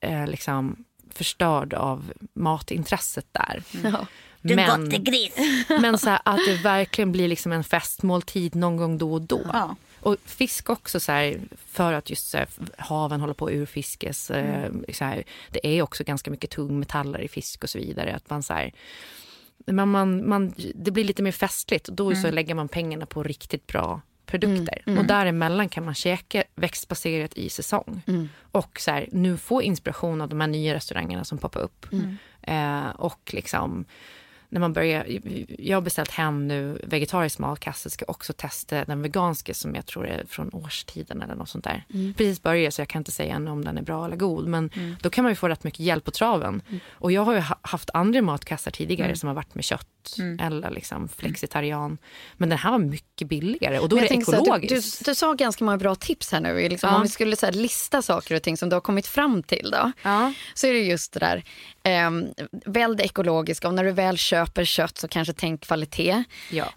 [0.00, 3.62] eh, liksom förstörd av matintresset där.
[3.82, 4.06] Ja.
[4.42, 5.34] Du Men- gris!
[5.68, 9.40] Men så här, att det verkligen blir liksom en festmåltid någon gång då och då.
[9.52, 9.76] Ja.
[10.00, 12.48] Och fisk också, så här, för att just så här,
[12.78, 14.30] haven håller på att urfiskas.
[14.30, 18.14] eh, Så här, det är också ganska mycket tungmetaller i fisk och så vidare.
[18.14, 18.72] Att man, så här,
[19.66, 23.22] man, man, man, det blir lite mer festligt och då så lägger man pengarna på
[23.22, 24.82] riktigt bra produkter.
[24.98, 28.02] Och däremellan kan man käka växtbaserat i säsong.
[28.52, 31.86] Och så här, nu få inspiration av de här nya restaurangerna som poppar upp.
[32.42, 33.84] Eh, och liksom
[34.52, 35.06] när man börjar,
[35.58, 40.06] jag har beställt hem nu vegetarisk matkasse, ska också testa den veganska som jag tror
[40.06, 41.84] är från årstiden eller något sånt där.
[42.16, 44.70] Precis börjat så jag kan inte säga ännu om den är bra eller god men
[45.02, 46.62] då kan man ju få rätt mycket hjälp på traven.
[46.90, 49.86] Och jag har ju ha- haft andra matkassar tidigare som har varit med kött
[50.40, 51.98] eller liksom flexitarian.
[52.36, 54.98] Men den här var mycket billigare och då är det så här, ekologiskt.
[54.98, 56.68] Du, du, du sa ganska många bra tips här nu.
[56.68, 56.96] Liksom, Ja.
[56.96, 59.92] Om vi skulle här, lista saker och ting som du har kommit fram till då.
[60.02, 60.32] Ja.
[60.54, 61.44] Så är det just det där.
[62.06, 66.24] Um, välj det ekologiska och när du väl köper kött så kanske tänk kvalitet.
[66.50, 66.72] Ja,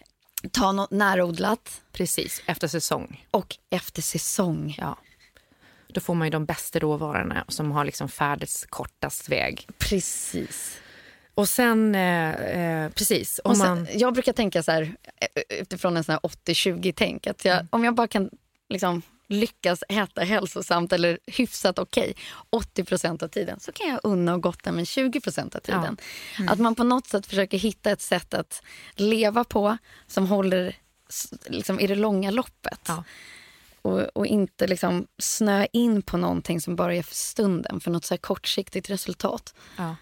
[0.51, 2.41] Ta något närodlat precis.
[2.45, 3.25] Efter säsong.
[3.31, 4.75] och efter säsong.
[4.77, 4.97] Ja.
[5.88, 9.67] Då får man ju de bästa råvarorna som har liksom färdets kortast väg.
[9.77, 10.77] Precis.
[11.36, 13.88] Och sen, eh, eh, precis, om Och sen, man...
[13.93, 17.28] Jag brukar tänka så här eh, utifrån en sån här 80-20-tänk.
[17.28, 18.30] Att jag, Om jag bara kan
[18.69, 22.15] liksom, lyckas äta hälsosamt eller hyfsat okej
[22.52, 25.98] 80% av tiden så kan jag unna och gotta mig 20% av tiden.
[26.48, 28.62] Att man på något sätt försöker hitta ett sätt att
[28.96, 30.76] leva på som håller
[31.46, 32.82] liksom, i det långa loppet.
[32.88, 33.04] Ja.
[33.82, 38.06] Och, och inte liksom snöa in på någonting som bara är för stunden, för något
[38.06, 39.56] så kortsiktigt resultat.
[39.78, 39.96] Ja.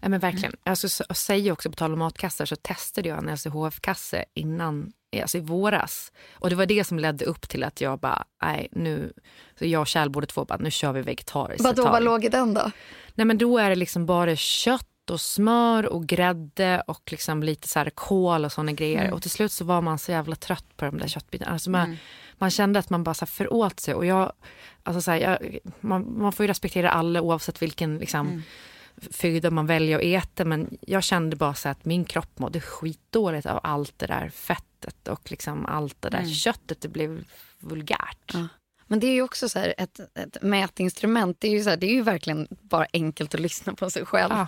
[0.00, 0.52] Ja, men verkligen.
[0.64, 4.92] Alltså, så- och säger också på tal om matkassar så testade jag en LCHF-kasse innan
[5.22, 6.12] alltså i våras.
[6.34, 9.12] Och det var det som ledde upp till att jag bara, nej nu,
[9.58, 11.64] så jag och Kjell båda två bara, nu kör vi vegetariskt.
[11.64, 12.70] Vadå, vad låg i den då?
[13.14, 17.68] Nej men då är det liksom bara kött och smör och grädde och liksom lite
[17.68, 19.00] så här kål och såna grejer.
[19.00, 19.12] Mm.
[19.14, 21.52] Och till slut så var man så jävla trött på de där köttbitarna.
[21.52, 21.96] Alltså man,
[22.38, 23.94] man kände att man bara så föråt sig.
[23.94, 24.32] Och jag,
[24.82, 28.42] alltså så här, jag, man, man får ju respektera alla oavsett vilken liksom, Mm.
[29.10, 30.44] Föda man väljer att äta.
[30.44, 35.08] Men jag kände bara så att min kropp mådde skitdåligt av allt det där fettet
[35.08, 36.80] och liksom allt det där köttet.
[36.80, 37.24] Det blev
[37.58, 38.34] vulgärt.
[38.34, 38.42] Mm.
[38.42, 38.48] Ja.
[38.86, 41.36] Men det är ju också så här ett, ett mätinstrument.
[41.40, 44.06] Det är, ju så här, det är ju verkligen bara enkelt att lyssna på sig
[44.06, 44.32] själv.
[44.32, 44.46] Ja.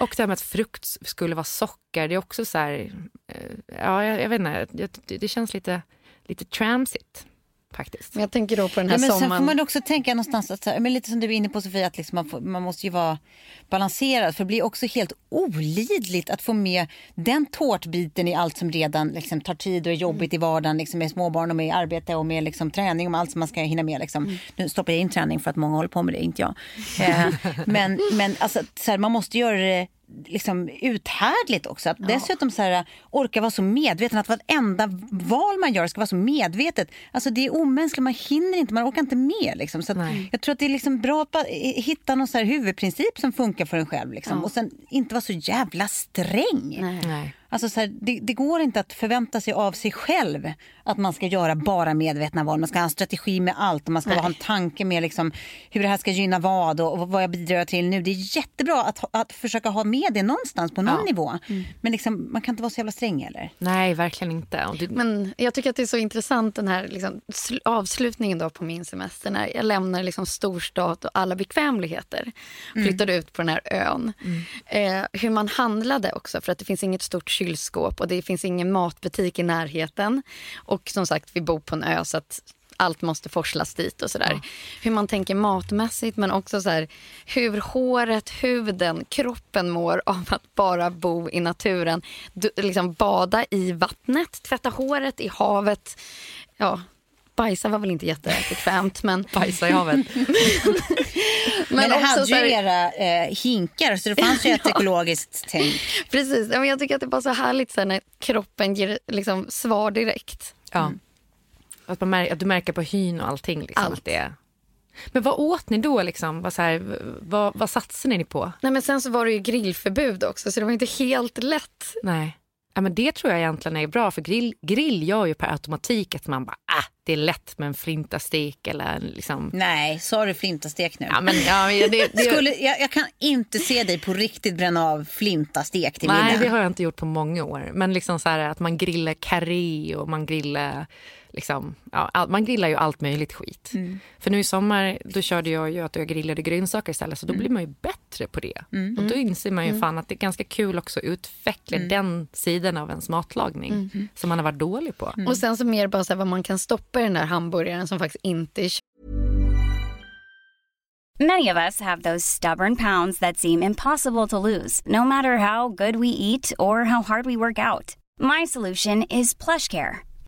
[0.00, 2.92] Och det här med att frukt skulle vara socker, det är också så här...
[3.26, 4.66] eh, Ja, jag, jag vet inte,
[5.06, 5.82] det, det känns lite,
[6.24, 7.26] lite tramsigt
[7.76, 8.14] faktiskt.
[8.14, 9.40] Men jag tänker då på den Ja, här men sen sommaren.
[9.40, 11.96] får man också tänka någonstans, att, men lite som du är inne på Sofia, att
[11.96, 13.18] liksom man, får, man måste ju vara
[13.70, 14.36] balanserad.
[14.36, 19.08] För det blir också helt olidligt att få med den tårtbiten i allt som redan
[19.08, 20.34] liksom, tar tid och är jobbigt Mm.
[20.34, 23.30] i vardagen liksom, med småbarn och med arbete och med liksom, träning och med allt
[23.30, 24.00] som man ska hinna med.
[24.00, 24.24] Liksom.
[24.24, 24.36] Mm.
[24.56, 26.54] Nu stoppar jag in träning för att många håller på med det, inte jag.
[27.00, 27.26] Eh,
[27.66, 29.86] men men alltså, så här, man måste göra det
[30.26, 31.90] liksom uthärdligt också.
[31.90, 36.06] Att dessutom så här, orka vara så medveten att varenda val man gör ska vara
[36.06, 36.90] så medvetet.
[37.12, 39.52] Alltså det är omänskligt, man hinner inte, man orkar inte med.
[39.56, 39.82] Liksom.
[39.82, 40.28] Så att Nej.
[40.32, 41.44] jag tror att det är liksom bra att bara
[41.76, 44.12] hitta någon så här huvudprincip som funkar för en själv.
[44.12, 44.44] Liksom.
[44.44, 46.78] Och sen inte vara så jävla sträng.
[47.06, 47.34] Nej.
[47.54, 50.52] Alltså så här, det, det går inte att förvänta sig av sig själv
[50.84, 52.60] att man ska göra bara medvetna val.
[52.60, 55.32] Man ska ha en strategi med allt och man ska ha en tanke med liksom
[55.70, 58.02] hur det här ska gynna vad och, och vad jag bidrar till nu.
[58.02, 61.04] Det är jättebra att, att försöka ha med det någonstans på någon Ja.
[61.04, 61.38] nivå.
[61.80, 63.50] Men liksom, man kan inte vara så jävla sträng eller?
[63.58, 64.68] Nej, verkligen inte.
[64.78, 68.50] Det, Men jag tycker att det är så intressant den här liksom, sl- avslutningen då
[68.50, 72.32] på min semester när jag lämnar liksom storstad och alla bekvämligheter.
[72.72, 74.12] Flyttade ut på den här ön.
[74.66, 78.44] Eh, hur man handlade också för att det finns inget stort kylskåp och det finns
[78.44, 80.22] ingen matbutik i närheten.
[80.54, 82.40] Och som sagt vi bor på en ö så att
[82.76, 84.40] allt måste forslas dit och sådär.
[84.82, 86.88] Hur man tänker matmässigt men också så här,
[87.26, 92.02] hur håret, huden, kroppen mår av att bara bo i naturen.
[92.32, 96.00] Du, liksom bada i vattnet, tvätta håret i havet.
[96.56, 96.80] Ja,
[97.36, 100.06] bajsa var väl inte jättebekvämt men, bajsa i havet.
[101.68, 105.44] Men, det också hade ju här- era eh, hinkar så det fanns ju ett ekologiskt
[105.48, 105.80] tänk.
[106.10, 108.74] Precis, ja, men jag tycker att det är bara så härligt så här, när kroppen
[108.74, 110.54] ger liksom, svar direkt.
[110.72, 110.92] Ja.
[111.86, 113.60] Att, man mär, att du märker på hyn och allting.
[113.60, 113.98] Liksom, Allt.
[113.98, 114.34] Att det är.
[115.06, 116.02] Men vad åt ni då?
[116.02, 116.42] Liksom?
[116.42, 118.52] Vad, så här, vad, vad satsade ni på?
[118.60, 121.94] Nej, men sen så var det ju grillförbud också så det var inte helt lätt.
[122.02, 122.38] Nej.
[122.74, 126.14] Ja, men det tror jag egentligen är bra, för grill, grill gör ju per automatik
[126.14, 129.50] att man bara, ah, det är lätt med en flintastek eller liksom...
[129.52, 131.06] Nej, sa du flintastek nu?
[131.10, 134.56] Ja, men, ja, men det, det, Skulle, jag, jag kan inte se dig på riktigt
[134.56, 136.38] bränna av flintastek till Nej, middag.
[136.44, 137.70] det har jag inte gjort på många år.
[137.74, 140.86] Men liksom så här att man grillar karré och man grillar...
[141.36, 143.72] Liksom, ja, man grillar ju allt möjligt skit.
[144.18, 147.34] För nu i sommar då körde jag ju att jag grillade grönsaker istället så då
[147.34, 148.62] blir man ju bättre på det.
[148.98, 152.28] Och då inser man ju fan att det är ganska kul också att utveckla den
[152.32, 155.14] sidan av ens matlagning som man har varit dålig på.
[155.26, 157.88] Och sen så mer bara så här, vad man kan stoppa i den där hamburgaren
[157.88, 158.70] som faktiskt inte är
[161.20, 165.68] Many of us have those stubborn pounds that seem impossible to lose, no matter how
[165.68, 167.96] good we eat or how hard we work out.
[168.20, 170.13] My solution is PlushCare.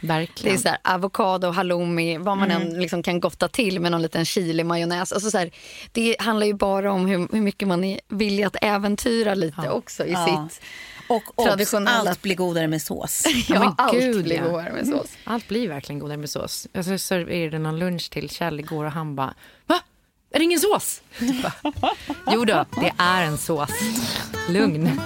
[0.00, 0.56] Verkligen.
[0.56, 4.02] Det är så här, avokado, halloumi, vad man än liksom kan gotta till med någon
[4.02, 5.12] liten chili-majonnäs.
[5.12, 5.50] Alltså så här,
[5.92, 10.04] det handlar ju bara om hur, hur mycket man är villig att äventyra lite också
[10.06, 10.48] i Ja.
[10.50, 10.62] sitt
[11.08, 12.10] Och traditionella...
[12.10, 13.24] allt blir godare med sås.
[13.48, 14.42] Ja, men allt gud, blir ja.
[14.48, 15.06] godare med sås.
[15.24, 16.66] Allt blir verkligen godare med sås.
[16.72, 19.34] Jag så serverade någon lunch till Kjell igår och han bara,
[19.66, 19.80] va?
[20.30, 21.02] Är det ingen sås?
[22.32, 23.70] Jo då, det är en sås.
[24.48, 25.00] Lugn.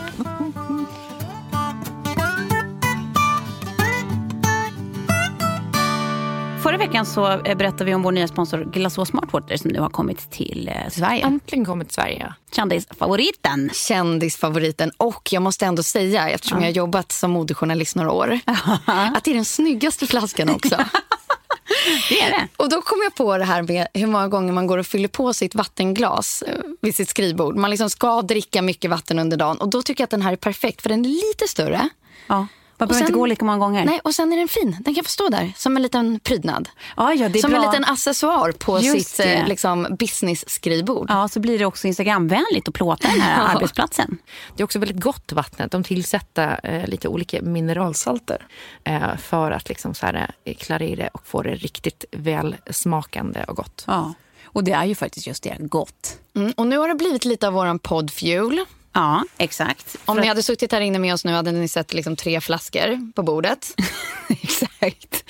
[6.62, 9.88] Förra veckan så eh, berättade vi om vår nya sponsor Glaçå Smartwater som nu har
[9.88, 11.24] kommit till eh, Sverige.
[11.24, 12.34] Äntligen kommit till Sverige.
[12.52, 13.70] Kändisfavoriten.
[13.72, 14.90] Kändisfavoriten.
[14.96, 18.38] Och jag måste ändå säga, eftersom jag har jobbat som modejournalist några år,
[19.14, 20.76] att det är den snyggaste flaskan också.
[22.08, 22.48] Det är det.
[22.56, 25.08] Och då kom jag på det här med hur många gånger man går och fyller
[25.08, 27.56] på sitt vattenglas eh, vid sitt skrivbord.
[27.56, 29.56] Man liksom ska dricka mycket vatten under dagen.
[29.56, 31.88] Och då tycker jag att den här är perfekt för den är lite större.
[32.26, 32.46] Ja.
[32.82, 33.84] Man behöver sen- inte gå lika många gånger.
[33.84, 34.76] Nej, och sen är den fin.
[34.80, 36.68] Den kan få stå där som en liten prydnad.
[36.96, 37.60] Ja, ja, det är som bra.
[37.64, 39.34] en liten accessoar på Just sitt det.
[39.34, 41.06] eh, liksom, business-skrivbord.
[41.10, 43.48] Ja, så blir det också Instagramvänligt att plåta den här Ja.
[43.48, 44.18] arbetsplatsen.
[44.56, 45.70] Det är också väldigt gott vattnet.
[45.72, 48.46] De tillsätter eh, lite olika mineralsalter
[48.84, 53.84] eh, för att liksom så här, eh, klarera och få det riktigt välsmakande och gott.
[53.86, 54.14] Ja.
[54.44, 56.18] Och det är ju faktiskt just det, gott.
[56.36, 58.64] Mm, och nu har det blivit lite av våran poddfuel.
[58.92, 59.96] Ja, exakt.
[60.04, 62.40] Om För ni hade suttit här inne med oss nu hade ni sett liksom tre
[62.40, 63.74] flaskor på bordet.
[64.28, 65.24] Exakt.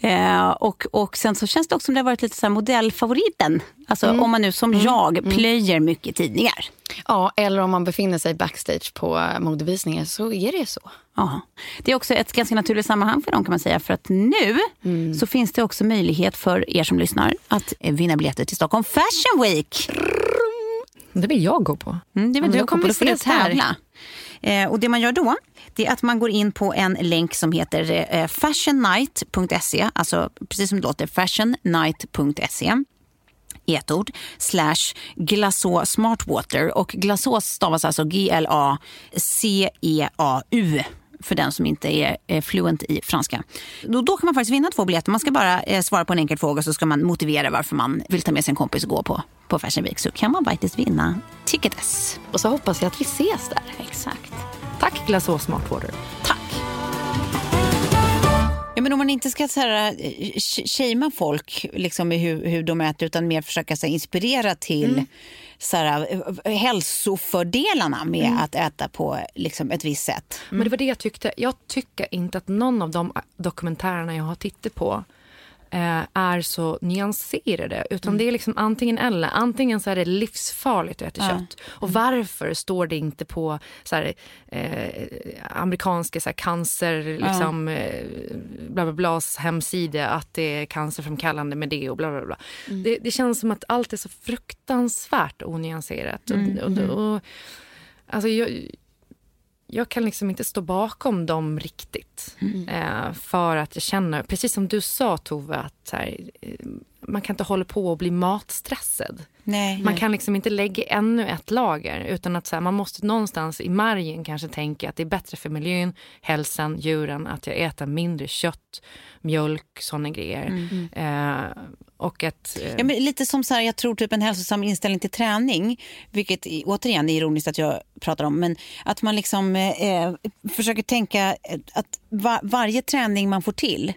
[0.00, 3.62] Eh, och, och sen så känns det också som det har varit lite så modellfavoriten.
[3.88, 6.64] Alltså om man nu som jag plöjer mycket tidningar.
[7.06, 10.90] Ja, eller om man befinner sig backstage på eh, modevisningar så är det så.
[11.16, 11.40] Ja.
[11.82, 13.80] Det är också ett ganska naturligt sammanhang för dem kan man säga.
[13.80, 14.58] För att nu
[15.20, 19.42] så finns det också möjlighet för er som lyssnar att vinna biljetter till Stockholm Fashion
[19.42, 19.90] Week.
[21.20, 21.98] Det vill jag gå på.
[22.16, 23.76] Mm, det vill du gå på, kommer då får du tävla.
[24.40, 25.36] Eh, och det man gör då,
[25.74, 30.68] det är att man går in på en länk som heter eh, fashionnight.se, alltså precis
[30.68, 32.74] som det låter, fashionnight.se
[33.66, 36.78] i ett ord, slash Glaçå Smartwater.
[36.78, 38.42] Och Glaçå stavas alltså G-L-A-C-E-A-U
[41.20, 43.42] för den som inte är eh, fluent i franska.
[43.82, 45.10] Då, då kan man faktiskt vinna två biljetter.
[45.10, 48.02] Man ska bara eh, svara på en enkel fråga så ska man motivera varför man
[48.08, 49.98] vill ta med sin kompis och gå på, på Fashion Week.
[49.98, 52.20] Så kan man faktiskt vinna ticketes.
[52.32, 53.62] Och så hoppas jag att vi ses där.
[53.88, 54.32] Exakt.
[54.80, 55.90] Tack Glaçå Smartwater.
[56.24, 56.38] Tack.
[58.76, 62.80] Ja, men om man inte ska eh, sh- shamea folk liksom, i hur, hur de
[62.80, 65.02] äter utan mer försöka så här, inspirera till
[65.58, 70.40] så här, eh, hälsofördelarna med att äta på liksom, ett visst sätt.
[70.50, 71.32] Men det var det jag tyckte.
[71.36, 75.04] Jag tycker inte att någon av de dokumentärerna jag har tittat på
[75.70, 77.86] eh, är så nyanserade.
[77.90, 79.28] Utan det är liksom antingen eller.
[79.32, 81.60] Antingen så är det livsfarligt att äta kött.
[81.64, 84.14] Och varför står det inte på så här,
[84.46, 85.08] eh,
[85.50, 88.04] amerikanska så här, cancer, liksom, eh,
[88.68, 92.36] bla bla blas hemsida att det är cancerframkallande med det och bla bla bla.
[92.66, 96.30] Det, det känns som att allt är så fruktansvärt onyanserat.
[96.30, 97.20] Och, och, och,
[98.06, 98.70] alltså jag,
[99.70, 102.36] jag kan liksom inte stå bakom dem riktigt.
[102.68, 106.66] Eh, för att jag känner, precis som du sa Tove, att här, eh,
[107.08, 109.22] man kan inte hålla på och bli matstressad.
[109.44, 109.82] Nej.
[109.82, 113.60] Man kan liksom inte lägga ännu ett lager utan att så här, man måste någonstans
[113.60, 117.86] i margen kanske tänka att det är bättre för miljön, hälsan, djuren att jag äter
[117.86, 118.82] mindre kött,
[119.20, 120.68] mjölk, sådana grejer.
[120.92, 121.62] Eh,
[121.96, 122.58] och att...
[122.62, 125.80] eh, Ja, men lite som så här, jag tror typ en hälsosam inställning till träning,
[126.10, 130.12] vilket återigen är ironiskt att jag pratar om, men att man liksom eh,
[130.52, 133.92] försöker tänka eh, att va- varje träning man får till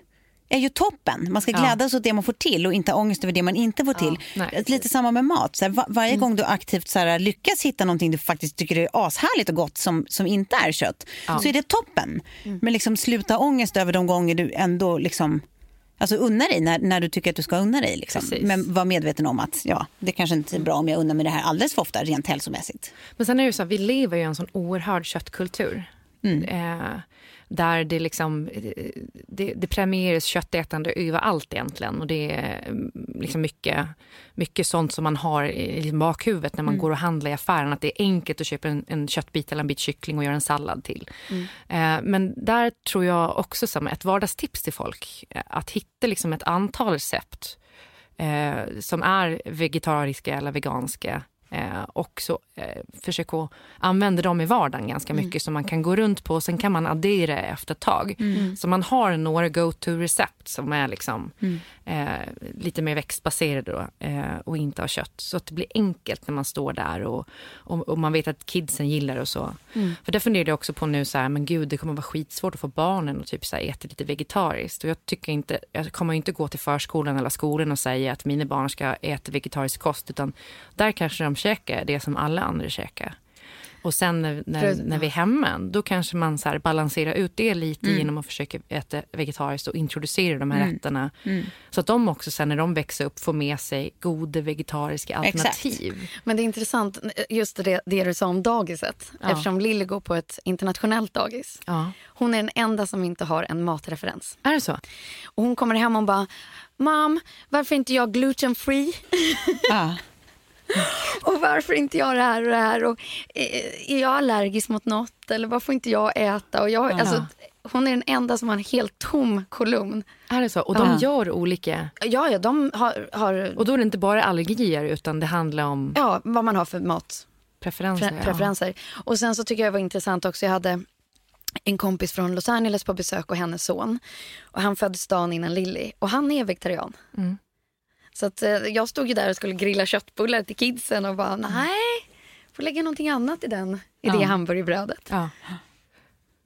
[0.54, 1.28] är ju toppen.
[1.32, 1.60] Man ska Ja.
[1.60, 3.94] glädjas åt det man får till och inte ha ångest över det man inte får
[3.94, 4.18] till.
[4.36, 5.56] nej, Ett Lite samma med mat.
[5.56, 8.78] Så här, va- varje gång du aktivt så här, lyckas hitta någonting du faktiskt tycker
[8.78, 11.06] är ashärligt och gott som, som inte är kött,
[11.42, 12.22] så är det toppen.
[12.62, 15.42] Men liksom sluta ångest över de gånger du ändå liksom
[15.98, 17.98] Alltså unna dig när, när du tycker att du ska unna dig.
[17.98, 18.22] Liksom.
[18.42, 21.24] Men var medveten om att ja, det kanske inte är bra om jag unnar mig
[21.24, 22.94] det här alldeles för ofta rent hälsomässigt.
[23.18, 25.84] Men sen är det ju så vi lever ju i en sån oerhörd köttkultur.
[26.48, 26.78] Eh,
[27.56, 28.50] där det liksom,
[29.28, 32.02] det, det premieras köttätande överallt egentligen.
[32.02, 33.88] Och det är mm, liksom mycket,
[34.34, 37.74] mycket sånt som man har i bakhuvudet när man går och handlar i affären.
[37.74, 40.34] Att det är enkelt att köpa en, en köttbit eller en bit kyckling och göra
[40.36, 41.10] en sallad till.
[41.68, 45.24] Eh, men där tror jag också som ett vardagstips till folk.
[45.30, 47.58] eh, Att hitta liksom ett antal recept
[48.18, 54.46] eh, som är vegetariska eller veganska Eh, och så eh, försök att använda dem i
[54.46, 57.74] vardagen ganska mycket så man kan gå runt på och sen kan man addera efter
[57.74, 58.16] ett tag.
[58.58, 61.32] Så man har några go-to-recept som är liksom,
[61.86, 62.06] eh,
[62.56, 65.14] lite mer växtbaserade då, eh, och inte har kött.
[65.18, 68.46] Så att det blir enkelt när man står där och, och, och man vet att
[68.46, 69.54] kidsen gillar det och så.
[70.04, 72.54] För det funderar jag också på nu, så här, men gud det kommer vara skitsvårt
[72.54, 74.84] att få barnen att typ så här, äta lite vegetariskt.
[74.84, 78.26] Och jag, tycker inte, jag kommer inte gå till förskolan eller skolan och säga att
[78.26, 80.10] mina barn ska äta vegetarisk kost.
[80.10, 80.34] Utan
[80.76, 83.16] där kanske de käkar det som alla andra käkar.
[83.82, 87.54] Och sen när, när, när vi är hemma, då kanske man så balanserar ut det
[87.54, 91.12] lite genom att försöka äta vegetariskt och introducera de här rätterna.
[91.70, 95.48] Så att de också sen när de växer upp får med sig goda vegetariska Exakt.
[95.48, 96.10] alternativ.
[96.24, 99.12] Men det är intressant, just det, det du sa om dagiset.
[99.22, 99.32] Ja.
[99.32, 101.62] Eftersom Lilly går på ett internationellt dagis.
[101.66, 101.92] Ja.
[102.06, 104.38] Hon är den enda som inte har en matreferens.
[104.44, 104.74] Är det så?
[105.26, 106.28] Och hon kommer hem och bara,
[106.78, 107.20] Mam,
[107.50, 108.94] varför inte jag gluten free?
[109.70, 109.98] Ja.
[111.24, 112.84] Och varför inte jag det här och det här?
[112.84, 113.00] Och,
[113.36, 115.32] eh, är jag allergisk mot något?
[115.32, 116.62] Eller vad får inte jag äta?
[116.62, 117.26] Och jag, alltså,
[117.72, 120.04] hon är den enda som har en helt tom kolumn.
[120.30, 120.62] Är det så?
[120.62, 120.98] Och de Ja.
[121.00, 121.90] gör olika...
[122.06, 125.64] Ja, ja, de har, har Och då är det inte bara allergier utan det handlar
[125.64, 127.28] om ja, vad man har för mat.
[127.60, 128.10] preferenser.
[128.10, 128.74] pre- preferenser.
[129.06, 130.80] Och sen så tycker jag det var intressant också, jag hade
[131.64, 134.00] en kompis från Los Angeles på besök och hennes son.
[134.52, 136.94] Och han föddes dagen innan Lilly och han är vegetarian.
[137.18, 137.38] Mm.
[138.14, 141.36] Så att, eh, jag stod ju där och skulle grilla köttbullar till kidsen och bara
[141.36, 141.70] nej,
[142.54, 145.10] får lägga någonting annat i den, i det hamburgerbrödet.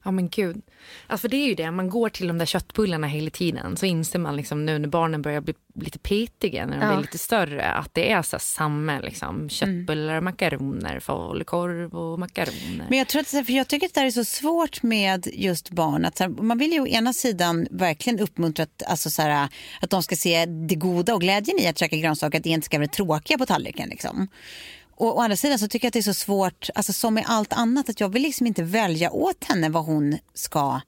[0.06, 0.10] Ja.
[0.12, 0.62] Men gud.
[1.06, 3.86] Alltså för det är ju det, man går till de där köttbullarna hela tiden så
[3.86, 6.92] inser man liksom nu när barnen börjar bli lite petiga, när de Ja.
[6.92, 12.86] blir lite större, att det är så samma liksom, köttbullar, makaroner, falukorv och makaroner.
[12.88, 16.04] Men jag, tror att, för jag tycker att det är så svårt med just barn.
[16.04, 19.48] Att man vill ju å ena sidan verkligen uppmuntra att, alltså så här,
[19.80, 22.64] att de ska se det goda och glädjen i att käka grönsaker, att det inte
[22.64, 23.88] ska vara tråkiga på tallriken.
[23.88, 24.28] Liksom.
[24.96, 27.24] Och å andra sidan så tycker jag att det är så svårt, alltså som med
[27.26, 30.80] allt annat, att jag vill liksom inte välja åt henne vad hon ska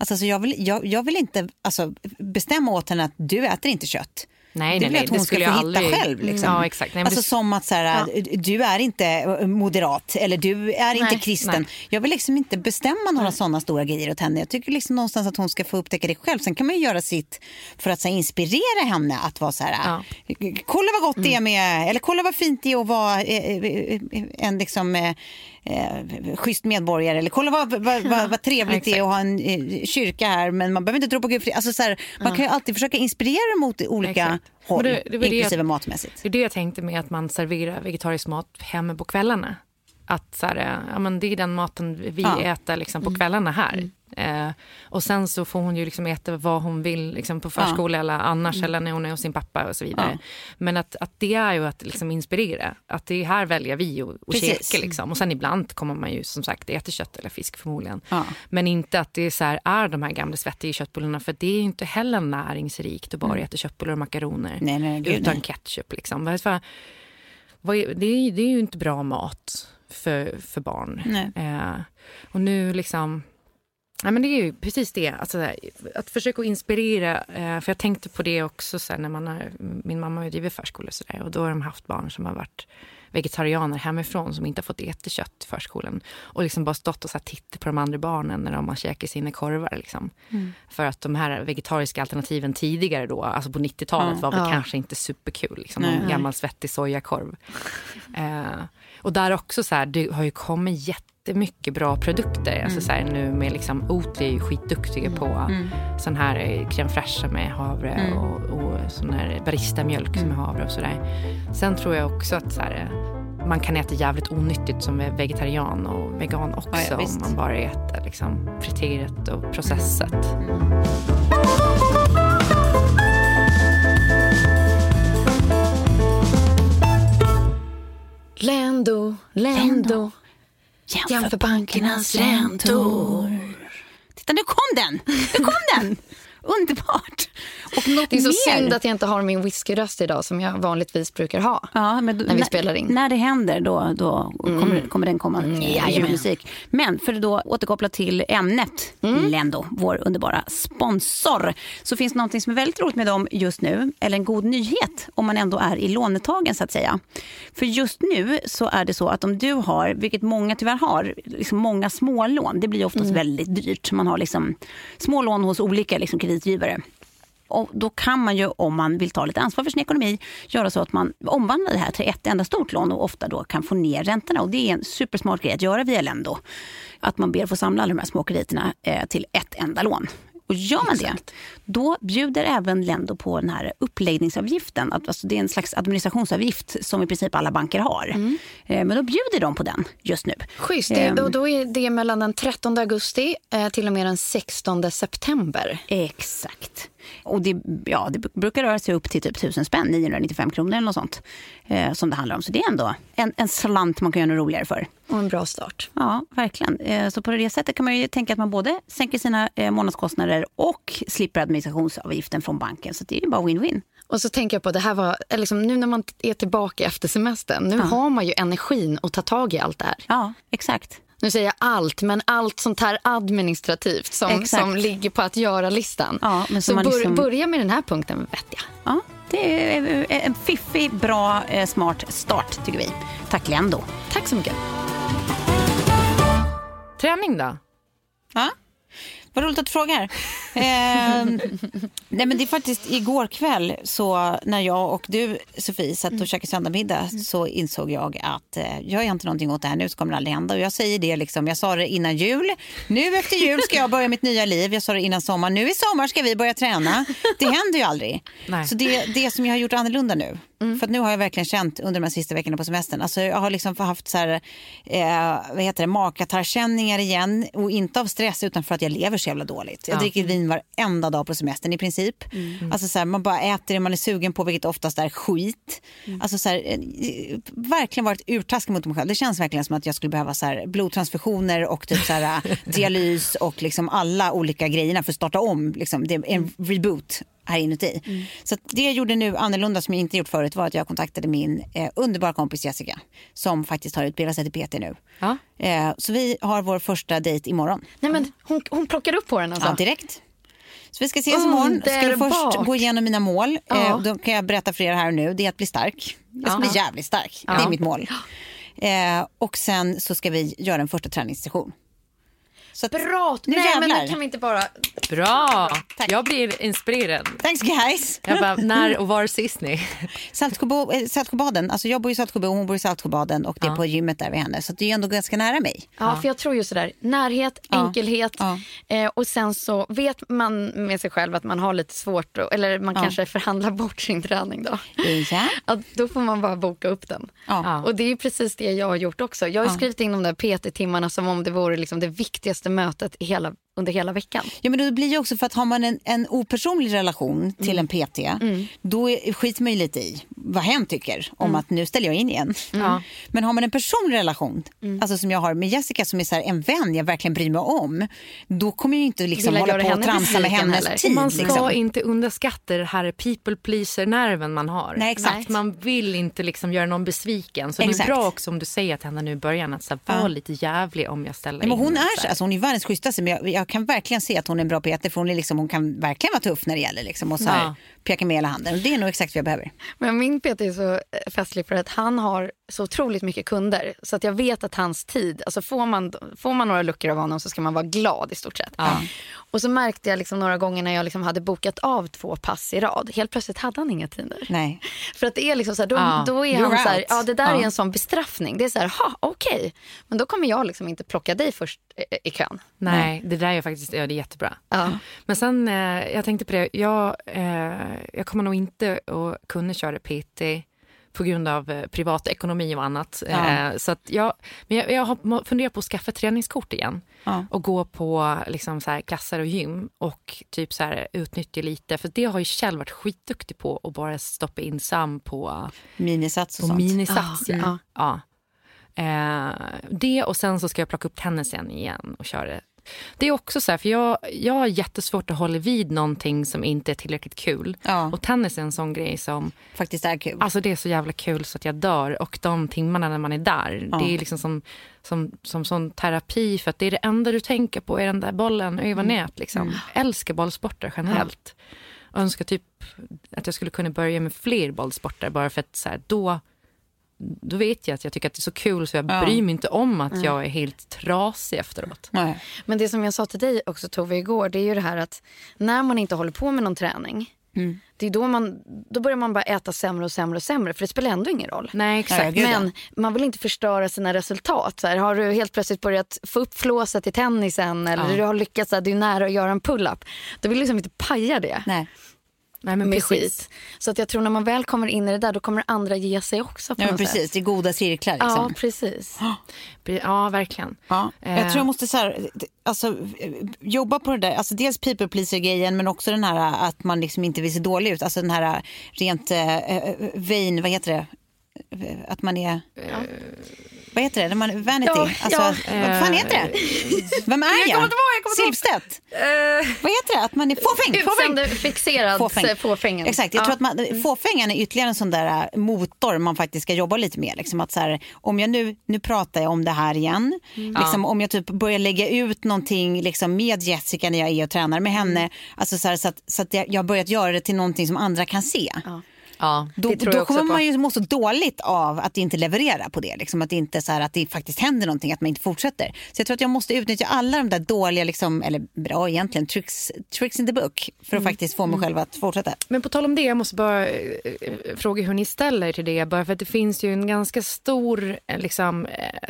[0.00, 3.70] Alltså, alltså jag, vill, jag, jag vill inte alltså, bestämma åt henne att du äter
[3.70, 4.26] inte kött.
[4.58, 6.22] Nej, det nej, vill nej, att hon ska få skulle hitta aldrig- själv.
[6.22, 6.52] Liksom.
[6.52, 6.94] Ja, exakt.
[6.94, 8.06] Nej, alltså det- som att så här,
[8.36, 11.62] du är inte eh, moderat eller du är inte Nej, kristen.
[11.62, 11.64] nej.
[11.88, 14.38] Jag vill liksom inte bestämma några sådana stora grejer åt henne.
[14.40, 16.38] Jag tycker liksom någonstans att hon ska få upptäcka det själv.
[16.38, 17.40] Sen kan man ju göra sitt
[17.78, 20.02] för att så här, inspirera henne att vara så här,
[20.66, 23.56] kolla vad gott det är med, eller kolla vad fint det är att vara eh,
[23.56, 24.00] eh,
[24.38, 25.14] en liksom
[25.64, 29.20] eh, eh, schysst medborgare eller kolla vad, vad, vad, vad trevligt det är att ha
[29.20, 31.42] en eh, kyrka här men man behöver inte tro på Gud.
[31.44, 31.52] det.
[31.52, 34.44] Alltså, så här, man kan ju alltid försöka inspirera mot olika Exakt.
[34.66, 36.22] håll, det- det det inklusive jag- matmässigt.
[36.22, 39.56] Det är det jag tänkte med att man serverar vegetarisk mat hemma på kvällarna.
[40.06, 42.32] Att så här, ja, men det är den maten vi Ja.
[42.38, 42.52] Mm.
[42.52, 43.90] äter liksom, på kvällarna här.
[44.16, 44.50] Eh,
[44.82, 48.14] och sen så får hon ju liksom äta vad hon vill liksom, på förskola eller
[48.18, 48.64] annars Mm.
[48.64, 50.18] eller när hon är hos sin pappa och så vidare.
[50.58, 52.74] Men att, att det är ju att liksom inspirera.
[52.86, 54.70] Att det här väljer vi att Precis.
[54.72, 54.84] käka.
[54.84, 55.10] Liksom.
[55.10, 58.00] Och sen ibland kommer man ju som sagt äta kött eller fisk förmodligen.
[58.08, 58.24] Ja.
[58.48, 61.20] Men inte att det är, så här, är de här gamla svettiga köttbullarna.
[61.20, 64.64] För det är ju inte heller näringsrikt att bara äta köttbullar och makaroner Mm.
[64.64, 65.42] Nej, nej, gud, utan nej.
[65.42, 65.92] ketchup.
[65.92, 66.24] Liksom.
[66.24, 66.60] Vad-
[67.60, 71.02] vad är- Det är, det är ju inte bra mat för, för barn.
[71.06, 71.30] Nej.
[71.34, 71.80] Eh,
[72.32, 73.22] och nu liksom...
[74.04, 75.08] Ja, men det är ju precis det.
[75.08, 75.50] Alltså,
[75.94, 77.20] att försöka inspirera.
[77.22, 80.30] Eh, för jag tänkte på det också så här, när man har, min mamma har
[80.30, 82.66] drivit förskola så där, och då har de haft barn som har varit
[83.10, 86.00] vegetarianer hemifrån som inte har fått äta kött i förskolan.
[86.16, 88.76] Och liksom bara stått och så här tittat på de andra barnen när de har
[88.76, 89.74] käkat sina korvar.
[89.76, 90.10] Liksom.
[90.70, 94.50] För att de här vegetariska alternativen tidigare då, alltså på 90-talet var väl Ja.
[94.52, 95.58] kanske inte superkul.
[95.58, 96.00] Liksom, Nej.
[96.02, 97.36] en gammal svettig sojakorv.
[98.16, 98.62] Eh,
[99.02, 100.88] och där också så här, det har ju kommit
[101.28, 102.62] jättemycket bra produkter.
[102.64, 105.50] Alltså så här, nu med liksom, Oatly är ju skitduktiga på
[105.98, 110.64] sån här eh, crème fraîche med havre och, och sån här baristamjölk som är havre
[110.64, 111.24] och sådär.
[111.52, 115.10] Sen tror jag också att så här, eh, man kan äta jävligt onyttigt som är
[115.10, 120.36] vegetarian och vegan också Ja, ja, om man bara äter liksom, friterat och processat.
[128.40, 130.10] Lendo, Lendo,
[131.08, 133.38] jämför bankernas räntor.
[134.14, 135.00] Titta, nu kom den!
[135.06, 135.96] Nu kom den!
[136.60, 137.28] Underbart!
[137.76, 138.56] Och något Det är så mer.
[138.58, 141.68] synd att jag inte har min whiskyröst idag som jag vanligtvis brukar ha.
[141.74, 142.86] Ja, men då, när vi spelar in.
[142.90, 146.46] När det händer då, då kommer, kommer den komma mm, julmusik.
[146.70, 148.94] Men för att då återkoppla till ämnet
[149.28, 153.60] Lendo, vår underbara sponsor, så finns det någonting som är väldigt roligt med dem just
[153.60, 156.98] nu, eller en god nyhet om man ändå är i lånetagen så att säga.
[157.54, 161.14] För just nu så är det så att om du har, vilket många tyvärr har,
[161.24, 163.92] liksom många smålån, det blir oftast väldigt dyrt.
[163.92, 164.54] Man har liksom
[164.98, 166.80] smålån hos olika liksom kreditgivare.
[167.48, 170.18] Och då kan man ju, om man vill ta lite ansvar för sin ekonomi,
[170.48, 173.44] göra så att man omvandlar det här till ett enda stort lån och ofta då
[173.44, 174.42] kan få ner räntorna.
[174.42, 176.38] Och det är en supersmart grej att göra via Lendo.
[177.00, 180.06] Att man ber få samla alla de här små krediterna eh, till ett enda lån.
[180.48, 181.14] Och gör man det,
[181.64, 184.92] då bjuder även Lendo på den här uppläggningsavgiften.
[184.92, 188.08] Alltså det är en slags administrationsavgift som i princip alla banker har.
[188.66, 190.34] Eh, Men då bjuder de på den just nu.
[190.56, 190.88] Schysst.
[190.88, 194.16] Det, Ehm, och då är det mellan den 13 augusti eh, till och med den
[194.16, 195.78] 16 september.
[195.88, 196.90] Exakt.
[197.22, 200.80] Och det, ja, det brukar röra sig upp till typ 1000 spänn, 995 kronor eller
[200.80, 201.22] något sånt.
[201.66, 202.42] Eh, som det handlar om.
[202.42, 204.86] Så det är ändå en, en slant man kan göra något roligare för.
[205.08, 205.90] Och en bra start.
[205.94, 206.80] Ja, verkligen.
[206.80, 209.70] Eh, så på det sättet kan man ju tänka att man både sänker sina eh,
[209.70, 212.94] månadskostnader och slipper administrationsavgiften från banken.
[212.94, 213.82] Så det är bara win-win.
[214.06, 217.08] Och så tänker jag på det här var, liksom, nu när man är tillbaka efter
[217.08, 219.96] semestern, nu har man ju energin att ta tag i allt det här.
[220.08, 221.00] Ja, exakt.
[221.20, 224.62] Nu säger jag allt, men allt sånt här administrativt som, Exakt.
[224.62, 226.18] som ligger på att göra-listan.
[226.22, 228.60] Ja, men så bör, liksom- börja med den här punkten, vet jag.
[228.84, 229.00] Ja,
[229.30, 232.88] det är en fiffig, bra, eh, smart start tycker vi.
[233.30, 233.84] Tack Lendo.
[234.12, 234.54] Tack så mycket.
[237.00, 237.56] Träning då?
[238.32, 238.50] Ja.
[239.34, 240.08] Vad roligt att du frågar.
[240.54, 241.40] Ehm,
[242.08, 246.28] nej men det är faktiskt igår kväll så när jag och du Sofie satt och
[246.28, 249.88] käkade söndagsmiddag så insåg jag att eh, gör jag inte någonting åt det här nu
[249.88, 250.54] så kommer det aldrig hända.
[250.54, 252.50] Och jag säger det liksom, jag sa det innan jul.
[252.86, 254.74] Nu efter jul ska jag börja mitt nya liv.
[254.74, 255.50] Jag sa det innan sommar.
[255.50, 257.04] Nu i sommar ska vi börja träna.
[257.38, 258.22] Det händer ju aldrig.
[258.48, 258.68] Nej.
[258.68, 260.38] Så det, det som jag har gjort annorlunda nu.
[260.58, 263.02] För att nu har jag verkligen känt under de här sista veckorna på semestern.
[263.02, 264.40] Alltså jag har liksom haft så här,
[264.84, 267.46] eh, vad heter det, magkatarrkänningar igen.
[267.52, 269.88] Och inte av stress utan för att jag lever så jävla dåligt.
[269.88, 272.24] Jag dricker vin varenda dag på semestern i princip.
[272.72, 275.82] Alltså så här, man bara äter det man är sugen på vilket oftast är skit.
[276.20, 279.08] Alltså så här, eh, verkligen varit urtaskig mot mig själv.
[279.08, 282.60] Det känns verkligen som att jag skulle behöva så här, blodtransfusioner och typ så här,
[282.64, 285.72] dialys och liksom alla olika grejerna för att starta om.
[285.72, 286.06] Liksom.
[286.06, 288.00] Det är en reboot här inuti.
[288.44, 290.86] Så att det jag gjorde nu annorlunda som jag inte gjort förut var att jag
[290.86, 293.00] kontaktade min eh, underbara kompis Jessica
[293.34, 294.94] som faktiskt har utbildat sig till PT nu.
[295.18, 295.36] Ja.
[295.58, 297.84] Eh, så vi har vår första dejt imorgon.
[298.00, 299.68] Nej, men hon, hon plockar upp på den alltså.
[299.68, 300.22] Ja, direkt.
[300.90, 301.80] Så vi ska ses imorgon.
[301.86, 303.58] Ska du först gå igenom mina mål.
[303.68, 303.86] Ja.
[303.86, 305.34] Eh, då kan jag berätta för er här nu.
[305.34, 306.16] Det är att bli stark.
[306.32, 306.68] Jag ska Ja.
[306.70, 307.44] bli jävligt stark.
[307.46, 308.08] Det är mitt mål.
[308.76, 311.72] Eh, och sen så ska vi göra en första träningssession.
[312.80, 313.38] Så att, Bra!
[313.46, 314.02] Nu Nej, men jävlar.
[314.02, 314.62] nu kan vi inte bara...
[315.10, 315.68] Bra!
[315.96, 316.12] Tack.
[316.12, 317.28] Jag blir inspirerad.
[317.42, 318.20] Thanks guys!
[318.26, 319.80] Jag bara, när och var ses ni?
[320.32, 323.66] Saltsjöbo, eh, Saltsjöbaden, alltså jag bor i Saltsjöbo och hon bor i Saltsjöbaden och det
[323.66, 323.76] är Ja.
[323.76, 324.62] på gymmet där vid henne.
[324.62, 325.88] Så det är ändå ganska nära mig.
[325.98, 328.58] Ja, för jag tror ju sådär, närhet, enkelhet Ja.
[328.88, 332.78] Eh, och sen så vet man med sig själv att man har lite svårt, eller
[332.78, 334.78] man kanske förhandlar bort sin träning då.
[335.30, 335.48] Ja.
[335.64, 337.28] Att då får man bara boka upp den.
[337.46, 337.82] Ja.
[337.82, 339.48] Och det är ju precis det jag har gjort också.
[339.48, 343.16] Jag har skrivit in de där PT-timmarna som om det vore liksom det viktigaste mötet
[343.20, 344.44] i hela, under hela veckan.
[344.60, 347.78] Ja, men det blir ju också för att har man en, en opersonlig relation till
[347.78, 348.18] en PT,
[348.82, 352.14] då är, skiter man ju lite i vad hen tycker om att nu ställer jag
[352.14, 352.54] in igen.
[353.28, 354.62] Men har man en personlig relation,
[355.02, 357.50] alltså som jag har med Jessica som är så här, en vän jag verkligen bryr
[357.50, 358.06] mig om,
[358.48, 360.96] då kommer jag ju inte liksom hålla på och henne tramsa med hennes heller.
[360.96, 361.12] tid.
[361.12, 361.70] Man ska liksom.
[361.70, 364.94] inte underskatta det här people pleaser-nerven man har.
[364.96, 365.38] Nej, exakt.
[365.38, 367.72] Att man vill inte liksom göra någon besviken.
[367.72, 367.98] Så Exakt.
[367.98, 370.20] det är bra också om du säger till henne nu i början att så här,
[370.20, 372.58] var lite jävlig om jag ställer Nej, men in hon mig, är alltså hon är
[372.58, 375.20] världens schysstaste men jag, jag kan verkligen se att hon är en bra peter, för
[375.20, 377.64] hon, är liksom, hon kan verkligen vara tuff när det gäller liksom, och så här,
[377.64, 377.74] Ja
[378.08, 378.74] peka med hela handen.
[378.74, 379.70] Och det är nog exakt vad jag behöver.
[379.98, 381.00] Men min PT är så eh,
[381.30, 383.94] festlig för att han har så otroligt mycket kunder.
[384.02, 387.16] Så att jag vet att hans tid, alltså får man, får man några luckor av
[387.16, 388.74] honom så ska man vara glad i stort sett.
[389.50, 392.74] Och så märkte jag liksom några gånger när jag liksom hade bokat av två pass
[392.74, 393.10] i rad.
[393.14, 394.46] Helt plötsligt hade han inga tider.
[394.48, 394.80] Nej.
[395.14, 397.04] För att det är liksom så här, då, Ja, då är you're han så här,
[397.08, 398.58] ja det där är en sån bestraffning.
[398.58, 399.74] Det är så här, ha okej.
[400.06, 401.80] Men då kommer jag liksom inte plocka dig först
[402.22, 402.60] i, i kön.
[402.78, 404.54] Nej, det där är faktiskt ja, det är jättebra.
[404.68, 404.90] Ja.
[405.26, 409.74] Men sen, eh, jag tänkte på det, jag, eh, jag kommer nog inte att kunna
[409.74, 410.42] köra PT
[411.12, 413.22] på grund av eh, privatekonomi och annat.
[413.28, 414.32] Eh, så jag,
[414.66, 417.46] men jag, jag har funderat på att skaffa träningskort igen Ja.
[417.50, 421.98] och gå på liksom, så här, klasser och gym och typ så här, utnyttja lite.
[421.98, 426.58] För det har ju Kjell varit skitduktig på att bara stoppa in Sam på, Minisats
[426.58, 426.78] och på sånt.
[426.78, 427.48] minisats.
[427.48, 427.78] Ja, Ja.
[427.94, 428.20] ja.
[428.94, 429.52] Eh,
[429.90, 432.60] det och sen så ska jag plocka upp tennisen igen och köra
[433.16, 433.26] det.
[433.26, 436.92] Är också så här, för jag, jag har jättesvårt att hålla vid någonting som inte
[436.92, 437.76] är tillräckligt kul.
[437.82, 438.10] Ja.
[438.12, 440.36] Och tennis är en sån grej som, Faktiskt är kul.
[440.40, 442.22] alltså det är så jävla kul så att jag dör.
[442.22, 444.62] Och de timmarna när man är där, det är liksom som,
[445.02, 448.20] som, som sån terapi för att det är det enda du tänker på är den
[448.20, 449.74] där bollen, öva nät liksom.
[449.94, 451.54] Älskar bollsporter generellt.
[452.12, 452.62] Och önskar typ
[453.30, 456.40] att jag skulle kunna börja med fler bollsporter bara för att så här, då
[457.20, 459.52] då vet jag att jag tycker att det är så kul så jag bryr mig
[459.52, 462.08] inte om att jag är helt trasig efteråt.
[462.10, 462.44] Nej.
[462.66, 464.96] Men det som jag sa till dig också Tove igår, det är ju det här
[464.96, 465.22] att
[465.56, 467.34] när man inte håller på med någon träning
[467.96, 468.58] Det är då, man,
[468.90, 471.50] då börjar man bara äta sämre och sämre och sämre för det spelar ändå ingen
[471.50, 471.70] roll.
[471.72, 472.36] Nej, exakt.
[472.36, 472.60] Ja, ja.
[472.60, 474.80] Men man vill inte förstöra sina resultat.
[474.80, 478.34] Så här, har du helt plötsligt börjat få upp flåset i tennisen eller du har
[478.34, 480.04] lyckats, så här, du är nära att göra en pull-up.
[480.40, 481.86] Då vill du liksom inte paja det Nej.
[482.60, 483.38] Nej, men med precis.
[483.38, 483.48] skit.
[483.78, 485.96] Så att jag tror när man väl kommer in i det där då kommer andra
[485.96, 487.22] ge sig också på Ja, något precis.
[487.22, 487.36] sätt.
[487.36, 488.14] Är goda cirklar.
[488.14, 488.30] Liksom.
[488.30, 489.18] Ja, precis.
[490.02, 490.76] Ja, verkligen.
[490.88, 491.42] Ja, jag Eh.
[491.46, 492.30] tror jag måste så här,
[492.62, 492.88] alltså,
[493.18, 494.32] eh, jobba på det där.
[494.34, 497.90] Alltså, dels people pleaser-grejen men också den här att man liksom inte vill se dålig
[497.92, 498.02] ut.
[498.02, 501.06] Alltså den här rent eh, eh, vain, vad heter det?
[501.86, 502.60] Eh, Att man är...
[503.98, 504.28] Vad heter det?
[504.28, 504.92] När man, vanity?
[504.94, 505.54] Ja, alltså, ja.
[505.88, 506.58] Vad fan heter det?
[507.26, 507.68] Vem är jag?
[507.68, 508.36] jag kommer ihåg.
[508.36, 509.00] Silvstedt?
[509.82, 510.24] Vad heter det?
[510.24, 511.02] Att man är fåfäng?
[511.04, 511.32] fåfäng.
[511.32, 512.56] Utseendefixerad Fåfäng.
[512.56, 513.06] fåfängen.
[513.06, 513.44] Exakt, jag Ja.
[513.44, 517.20] tror att man, fåfängan är ytterligare en sån där motor man faktiskt ska jobba lite
[517.20, 517.34] med.
[517.36, 520.40] Liksom att så här, om jag nu, nu pratar jag om det här igen.
[520.54, 524.50] Liksom, Om jag typ börjar lägga ut någonting liksom, med Jessica när jag är och
[524.50, 525.30] tränar med henne.
[525.56, 527.86] Alltså så, här, så att, så att jag, jag har börjat göra det till någonting
[527.86, 528.72] som andra kan se.
[528.84, 529.02] Ja.
[529.76, 530.46] Då, tror då också kommer på.
[530.46, 533.16] man ju må så dåligt av att inte leverera på det.
[533.16, 535.86] Liksom, att, det inte, så här, att det faktiskt händer någonting, att man inte fortsätter.
[536.12, 539.46] Så jag tror att jag måste utnyttja alla de där dåliga, liksom, eller bra egentligen,
[539.46, 540.90] tricks, tricks in the book.
[541.02, 542.54] För att faktiskt få mig själv att fortsätta.
[542.68, 544.10] Men på tal om det, jag måste bara eh,
[544.40, 546.06] eh, fråga hur ni ställer er till det.
[546.06, 548.86] Bara för att det finns ju en ganska stor eh, liksom,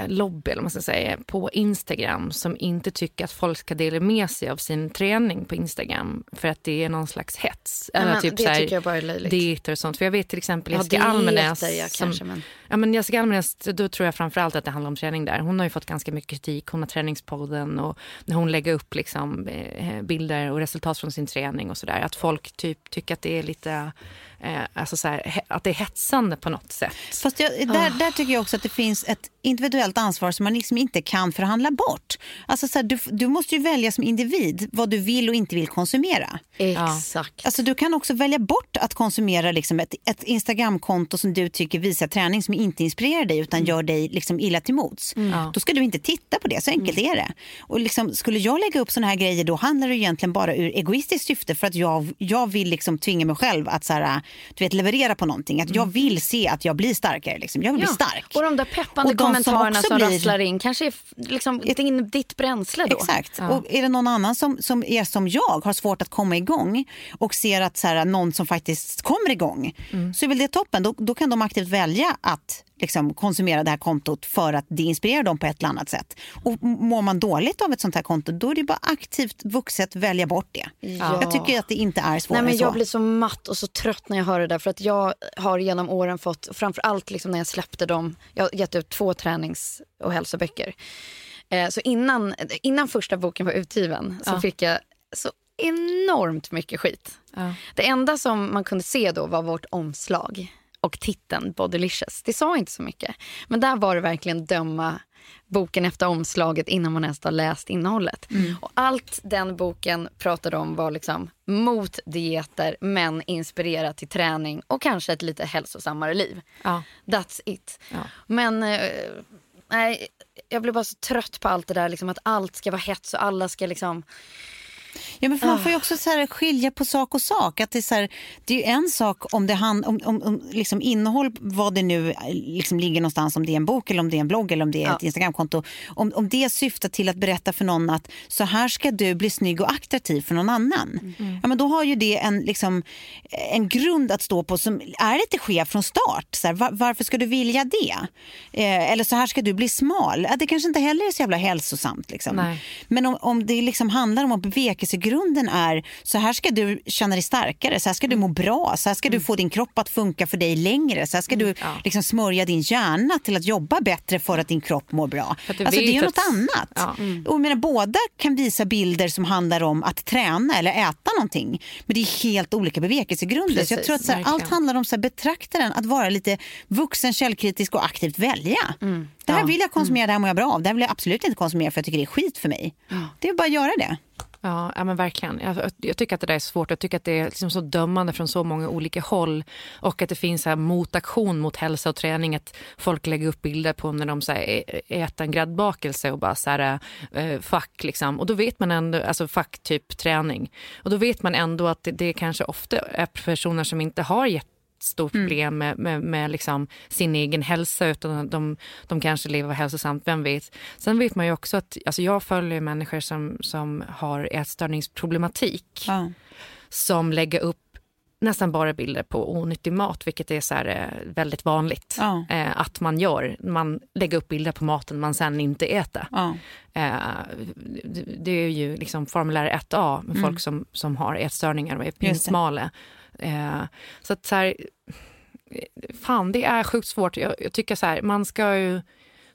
[0.06, 4.30] lobby eller man ska säga, på Instagram som inte tycker att folk ska dela med
[4.30, 7.90] sig av sin träning på Instagram för att det är någon slags hets.
[7.94, 9.30] Ja, Eller men typ det så här tycker jag bara är löjligt.
[9.30, 9.97] Dieter och sånt.
[9.99, 11.62] För jag vet till exempel Jessica Almenäs.
[11.62, 14.96] ja, kanske, men- ja, men Jessica Almenäs, då tror jag framförallt att det handlar om
[14.96, 15.38] träning där.
[15.38, 16.66] Hon har ju fått ganska mycket kritik.
[16.66, 21.26] Hon har träningspodden och när hon lägger upp liksom, eh, bilder och resultat från sin
[21.26, 22.01] träning och sådär.
[22.01, 23.92] Att folk typ tycker att det är lite,
[24.41, 26.93] eh, alltså så här, att det är hetsande på något sätt.
[27.22, 30.55] Fast jag, där, där tycker jag också att det finns ett individuellt ansvar som man
[30.55, 32.18] liksom inte kan förhandla bort.
[32.47, 35.55] Alltså så här, du, du måste ju välja som individ vad du vill och inte
[35.55, 36.39] vill konsumera.
[36.59, 37.47] Exakt.
[37.47, 41.78] Alltså, du kan också välja bort att konsumera liksom ett, ett Instagramkonto som du tycker
[41.78, 45.14] visar träning som inte inspirerar dig utan gör dig liksom illa till mods.
[45.55, 47.32] Då ska du inte titta på det, så enkelt är det.
[47.61, 50.70] Och liksom, skulle jag lägga upp såna här grejer då handlar det egentligen bara ur
[50.74, 54.22] egoistiskt syfte för att jag, jag vill liksom tvinga mig själv att så här,
[54.54, 55.60] du vet, leverera på någonting.
[55.60, 57.38] Att jag vill se att jag blir starkare.
[57.38, 57.62] Liksom.
[57.62, 58.32] Jag vill bli stark.
[58.34, 60.94] Och de där peppande Och de som kommentarerna också som, blir- rasslar in kanske är
[61.16, 62.96] liksom din, ditt bränsle då.
[62.96, 63.38] Exakt.
[63.50, 66.84] Och är det någon annan som, som är som jag, har svårt att komma igång
[67.18, 69.74] och ser att så här, någon som faktiskt kommer igång,
[70.16, 70.82] så är väl det toppen.
[70.82, 74.82] Då, då kan de aktivt välja att liksom, konsumera det här kontot för att det
[74.82, 76.16] inspirerar dem på ett eller annat sätt.
[76.44, 79.96] Och mår man dåligt av ett sånt här konto, då är det bara aktivt vuxet
[79.96, 80.68] välja bort det.
[80.80, 82.64] Jag tycker att det inte är svårare Nej, men än så.
[82.64, 84.58] jag blir så matt och så trött när jag hör det där.
[84.58, 88.44] För att jag har genom åren fått, framför allt liksom när jag släppte dem, jag
[88.44, 90.74] har gett ut två tränings och hälsoböcker.
[91.50, 94.78] Eh, så innan, innan första boken var utgiven så fick jag
[95.16, 97.18] så enormt mycket skit.
[97.74, 102.22] Det enda som man kunde se då var vårt omslag och titeln Bodylicious.
[102.22, 103.14] Det sa inte så mycket.
[103.48, 105.00] Men där var det verkligen döma
[105.46, 108.28] boken efter omslaget innan man ens har läst innehållet.
[108.60, 114.82] Och allt den boken pratade om var liksom mot dieter men inspirerat till träning och
[114.82, 116.40] kanske ett lite hälsosammare liv.
[116.64, 116.82] Ja.
[117.06, 117.78] That's it.
[118.26, 118.90] Men eh,
[119.70, 120.08] nej,
[120.48, 123.14] jag blir bara så trött på allt det där liksom att allt ska vara hets
[123.14, 124.02] och alla ska liksom
[125.18, 127.61] Ja, men för man får ju också så här skilja på sak och sak.
[127.61, 128.09] Att det, är så här,
[128.44, 131.82] det är ju en sak om det hand, om, om, om liksom innehåll, vad det
[131.82, 134.53] nu liksom ligger någonstans, om det är en bok eller om det är en blogg
[134.53, 135.62] eller om det är ett Instagramkonto.
[135.88, 139.30] Om, om det syftar till att berätta för någon att så här ska du bli
[139.30, 141.14] snygg och attraktiv för någon annan.
[141.42, 142.82] Ja, men då har ju det en, liksom,
[143.53, 146.34] en grund att stå på som är lite skev från start.
[146.34, 147.94] Så här, var, varför ska du vilja det?
[148.53, 150.26] Eh, eller så här ska du bli smal.
[150.30, 152.11] Ja, det kanske inte heller är så jävla hälsosamt.
[152.11, 152.57] Liksom.
[152.88, 154.40] Men om, om det liksom handlar om att
[154.97, 158.74] bevekelsegrunden är så här ska du känna dig starkare, så här ska du må bra,
[158.76, 161.36] så här ska du få din kropp att funka för dig längre, så här ska
[161.36, 165.36] du liksom smörja din hjärna till att jobba bättre för att din kropp mår bra.
[165.49, 166.68] Alltså, det är något att- annat.
[166.74, 166.97] Ja.
[167.26, 171.62] Och jag menar, båda kan visa bilder som handlar om att träna eller äta någonting.
[171.86, 173.64] Men det är helt olika bevekelsegrunder.
[173.64, 176.39] så jag Precis, tror att här, allt handlar om så här, betraktaren, att vara lite
[176.68, 178.74] vuxen, källkritisk och aktivt välja.
[178.80, 179.09] Mm.
[179.24, 180.62] Det här vill jag konsumera, det här mår jag bra av.
[180.62, 182.74] Det här vill jag absolut inte konsumera för jag tycker det är skit för mig.
[183.18, 183.97] Det är bara att göra det.
[184.41, 185.41] Ja, ja men verkligen.
[185.43, 186.70] Jag, jag tycker att det där är svårt.
[186.70, 189.45] Jag tycker att det är liksom så dömande från så många olika håll.
[189.80, 192.36] Och att det finns så här motaktion mot hälsa och träning.
[192.36, 196.34] Att folk lägger upp bilder på när de så här äter en gräddbakelse och bara
[196.34, 196.78] så här,
[197.12, 198.20] eh, fuck liksom.
[198.20, 200.51] Och då vet man ändå, alltså fuck typ träning.
[200.82, 204.26] Och då vet man ändå att det, det kanske ofta är personer som inte har
[204.78, 208.56] jättestort problem med, med, med liksom sin egen hälsa utan de,
[208.86, 210.54] de kanske lever hälsosamt, vem vet.
[210.76, 216.10] Sen vet man ju också att alltså jag följer människor som, som har ätstörningsproblematik Ja.
[216.68, 217.56] som lägger upp
[218.20, 222.24] nästan bara bilder på onyttig mat, vilket är så här, eh, väldigt vanligt Ja.
[222.30, 223.36] eh, att man gör.
[223.40, 226.06] Man lägger upp bilder på maten man sen inte äter.
[226.10, 226.34] Ja.
[226.72, 226.92] Eh,
[228.18, 231.98] det, är ju liksom formulär 1A med folk som, som har ätstörningar och är Mm.
[231.98, 232.70] Pinsmala.
[233.18, 233.62] Eh,
[234.00, 234.54] så att så här,
[235.50, 237.16] eh, fan det är sjukt svårt.
[237.16, 238.80] Jag, jag tycker så här, man ska ju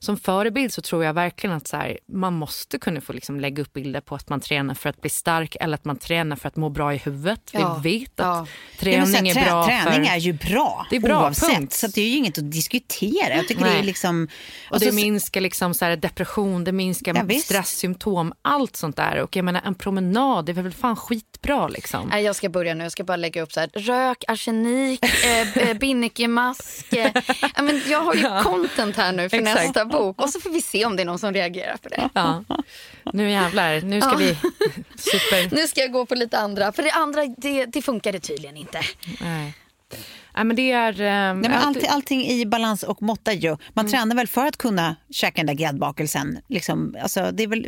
[0.03, 3.61] som förebild så tror jag verkligen att så här, man måste kunna få liksom lägga
[3.61, 6.47] upp bilder på att man tränar för att bli stark eller att man tränar för
[6.47, 7.49] att må bra i huvudet.
[7.51, 7.79] Ja.
[7.83, 8.47] Vi vet att Ja.
[8.73, 10.13] Så träning här, är bra Träning för...
[10.13, 11.49] är ju bra, Det är bra, oavsett.
[11.49, 11.73] punkt.
[11.73, 13.35] Så det är ju inget att diskutera.
[13.35, 14.27] Jag tycker det är liksom...
[14.69, 19.17] Och det alltså, minskar liksom så här depression, det minskar Ja, stresssymptom, allt sånt där.
[19.21, 22.07] Och jag menar en promenad, det är väl fan skitbra liksom.
[22.09, 22.83] Nej, jag ska börja nu.
[22.83, 26.93] Jag ska bara lägga upp så här, rök, arsenik, eh, eh, binnikemask.
[26.93, 27.11] Eh.
[27.55, 29.63] Ja, men jag har ju content här nu för Exakt.
[29.63, 30.21] nästa bok.
[30.21, 32.09] Och så får vi se om det är någon som reagerar på det.
[32.13, 32.43] Ja.
[33.13, 34.17] Nu jävlar, nu ska Ja.
[34.17, 34.37] vi
[34.97, 35.55] super...
[35.55, 36.71] Nu ska jag gå på lite andra.
[36.71, 38.81] För det andra, det, det funkade tydligen inte.
[39.21, 39.53] Nej.
[40.35, 41.01] Nej, men det är...
[41.01, 43.57] ehm, Nej, men allting, allting i balans och måtta ju.
[43.73, 46.39] Man tränar väl för att kunna käka den där gräddbakelsen.
[46.47, 47.67] Liksom, alltså, det är väl...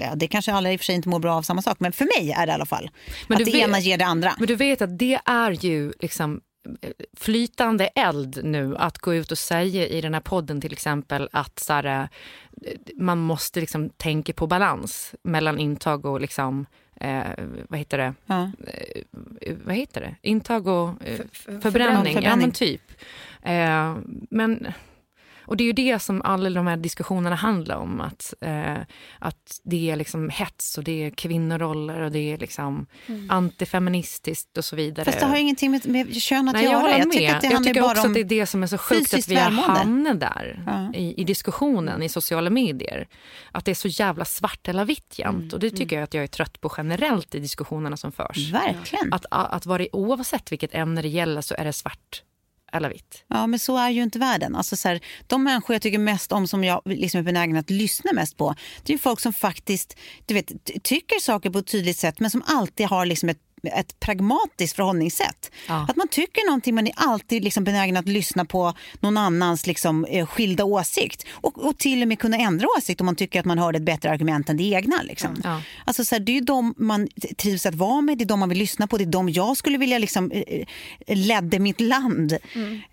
[0.00, 1.92] Ja, det kanske alla i och för sig inte mår bra av samma sak, men
[1.92, 2.90] för mig är det i alla fall.
[3.28, 4.34] Men att du det vet- ena ger det andra.
[4.38, 6.40] Men du vet att det är ju liksom
[7.16, 11.58] flytande eld nu att gå ut och säga i den här podden till exempel att
[11.58, 12.08] så här, eh,
[12.96, 16.66] man måste liksom tänka på balans mellan intag och liksom
[17.00, 17.22] eh,
[17.68, 18.14] vad heter det?
[18.26, 18.50] Ja.
[18.66, 20.16] Eh, vad heter det?
[20.22, 21.60] Intag och eh, förbränning.
[21.62, 22.22] förbränning.
[22.22, 22.82] Ja, men typ.
[23.42, 23.96] Eh,
[24.30, 24.66] men,
[25.50, 28.00] och det är ju det som alla de här diskussionerna handlar om.
[28.00, 28.76] Att, eh,
[29.18, 32.86] att det är liksom hets och det är kvinnoroller och det är liksom
[33.28, 35.04] antifeministiskt och så vidare.
[35.04, 36.80] Fast det har ingenting med, med kön att Nej, jag göra.
[36.82, 37.12] håller med.
[37.12, 39.28] tycker att det jag tycker också att det är det som är så sjukt att
[39.28, 40.92] vi har hamnat där Ja.
[40.94, 43.08] i, i diskussionen i sociala medier.
[43.52, 45.52] Att det är så jävla svart eller vitt jämt.
[45.52, 48.52] Och det tycker jag att jag är trött på generellt i diskussionerna som förs.
[48.52, 49.12] Verkligen.
[49.12, 52.22] Att, att vara, oavsett vilket ämne det gäller så är det svart
[52.72, 53.24] alla vitt.
[53.28, 54.56] Ja, men så är ju inte världen.
[54.56, 57.70] Alltså, så här, de människor jag tycker mest om, som jag liksom är benägen att
[57.70, 58.54] lyssna mest på,
[58.84, 59.96] det är ju folk som faktiskt
[60.26, 60.52] du vet,
[60.82, 65.50] tycker saker på ett tydligt sätt men som alltid har liksom ett ett pragmatiskt förhållningssätt.
[65.68, 65.86] Ja.
[65.88, 70.04] Att man tycker någonting men är alltid liksom benägen att lyssna på någon annans liksom,
[70.04, 71.26] eh, skilda åsikt.
[71.30, 73.82] Och, och till och med kunna ändra åsikt om man tycker att man hörde ett
[73.82, 75.02] bättre argument än det egna.
[75.02, 75.40] Liksom.
[75.44, 75.62] Ja.
[75.84, 78.40] Alltså, så här, det är ju de man trivs att vara med, det är de
[78.40, 80.42] man vill lyssna på, det är de jag skulle vilja liksom, eh,
[81.06, 82.32] eh, ledde mitt land.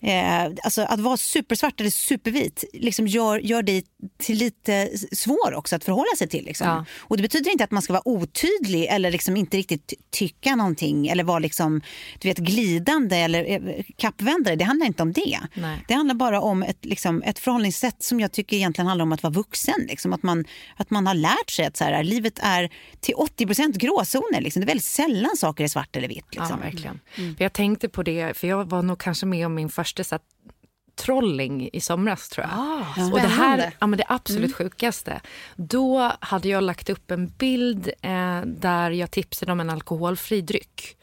[0.01, 3.83] Eh, alltså, att vara supersvart eller supervit liksom gör, gör dig
[4.17, 6.45] till lite svår också att förhålla sig till.
[6.45, 6.67] Liksom.
[6.67, 6.85] Ja.
[6.99, 10.55] Och det betyder inte att man ska vara otydlig eller liksom inte riktigt ty- tycka
[10.55, 11.81] någonting eller vara liksom,
[12.19, 14.55] du vet, glidande eller eh, kappvändare.
[14.55, 15.39] Det handlar inte om det.
[15.53, 15.85] Nej.
[15.87, 19.23] Det handlar bara om ett, liksom, ett förhållningssätt som jag tycker egentligen handlar om att
[19.23, 19.85] vara vuxen.
[19.87, 20.13] Liksom.
[20.13, 20.45] Att, man,
[20.75, 22.69] att man har lärt sig att så här, livet är
[22.99, 24.41] till 80% gråzoner.
[24.41, 24.59] Liksom.
[24.59, 26.25] Det är väldigt sällan saker är svart eller vitt.
[26.31, 26.47] Liksom.
[26.49, 26.99] Ja, verkligen.
[27.15, 30.19] För jag tänkte på det, för jag var nog kanske med om min första så
[30.97, 32.59] trolling i somras tror jag.
[32.59, 35.21] Ah, och det här ja, men det absolut sjukaste.
[35.55, 40.97] Då hade jag lagt upp en bild eh, där jag tipsade om en alkoholfri dryck.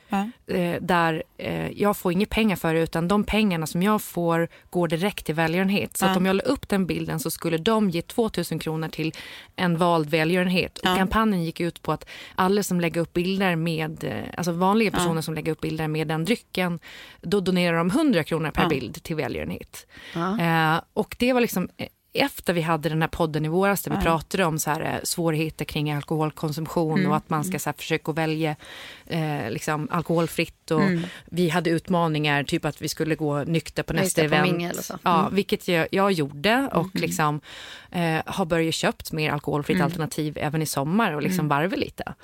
[0.47, 4.49] Eh, där eh, jag får inga pengar för det utan de pengarna som jag får
[4.71, 5.97] går direkt till välgörenhet.
[5.97, 9.13] Så att om jag la upp den bilden så skulle de ge 2000 kronor till
[9.57, 10.79] en vald välgörenhet.
[10.79, 14.91] Och kampanjen gick ut på att alla som lägger upp bilder med, eh, alltså vanliga
[14.91, 16.79] personer som lägger upp bilder med den drycken,
[17.21, 19.87] då donerar de 100 kronor per bild till välgörenhet.
[20.41, 23.91] Eh, och det var liksom eh, efter vi hade den här podden i våras där
[23.97, 27.11] vi pratade om så här, eh, svårigheter kring alkoholkonsumtion Mm.
[27.11, 28.57] och att man ska så här, försöka välja
[29.07, 30.71] eh, liksom, alkoholfritt.
[30.71, 31.03] Och Mm.
[31.25, 34.91] Vi hade utmaningar, typ att vi skulle gå nykter på just nästa på event.
[35.03, 36.91] Ja, vilket jag, jag gjorde och Mm.
[36.95, 37.41] liksom,
[37.91, 41.25] eh, har börjat köpt mer alkoholfritt alternativ även i sommar och Mm.
[41.25, 42.15] liksom varva lite.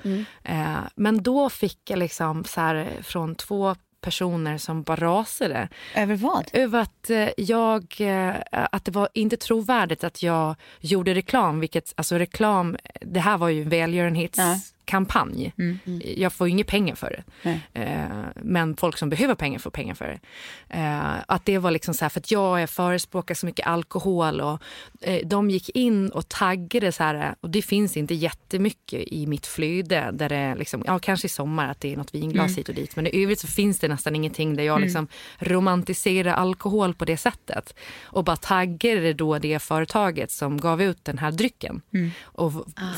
[0.43, 6.15] Eh, men då fick jag liksom så här, från två personer som bara rasade Över
[6.15, 6.49] vad?
[6.53, 11.93] över att eh, jag, eh, att det var inte trovärdigt att jag gjorde reklam, vilket,
[11.95, 13.63] alltså reklam, det här var ju
[14.97, 15.53] en välgörenhetskampanj.
[16.17, 17.59] Jag får ju inga pengar för det.
[17.73, 20.19] Eh, men folk som behöver pengar får pengar för det.
[20.69, 24.61] Eh, att det var liksom så här, för att jag förespråkar så mycket alkohol och
[25.01, 29.47] eh, de gick in och taggade så här, och det finns inte jättemycket i mitt
[29.47, 32.75] flöde där det liksom, ja kanske i sommar att det är något vinglas hit och
[32.75, 35.07] dit, men i övrigt så finns det nästan ingenting där jag liksom
[35.39, 37.75] romantiserar alkohol på det sättet.
[38.03, 41.81] Och bara taggade då det företaget som gav ut den här drycken.
[42.23, 42.51] Och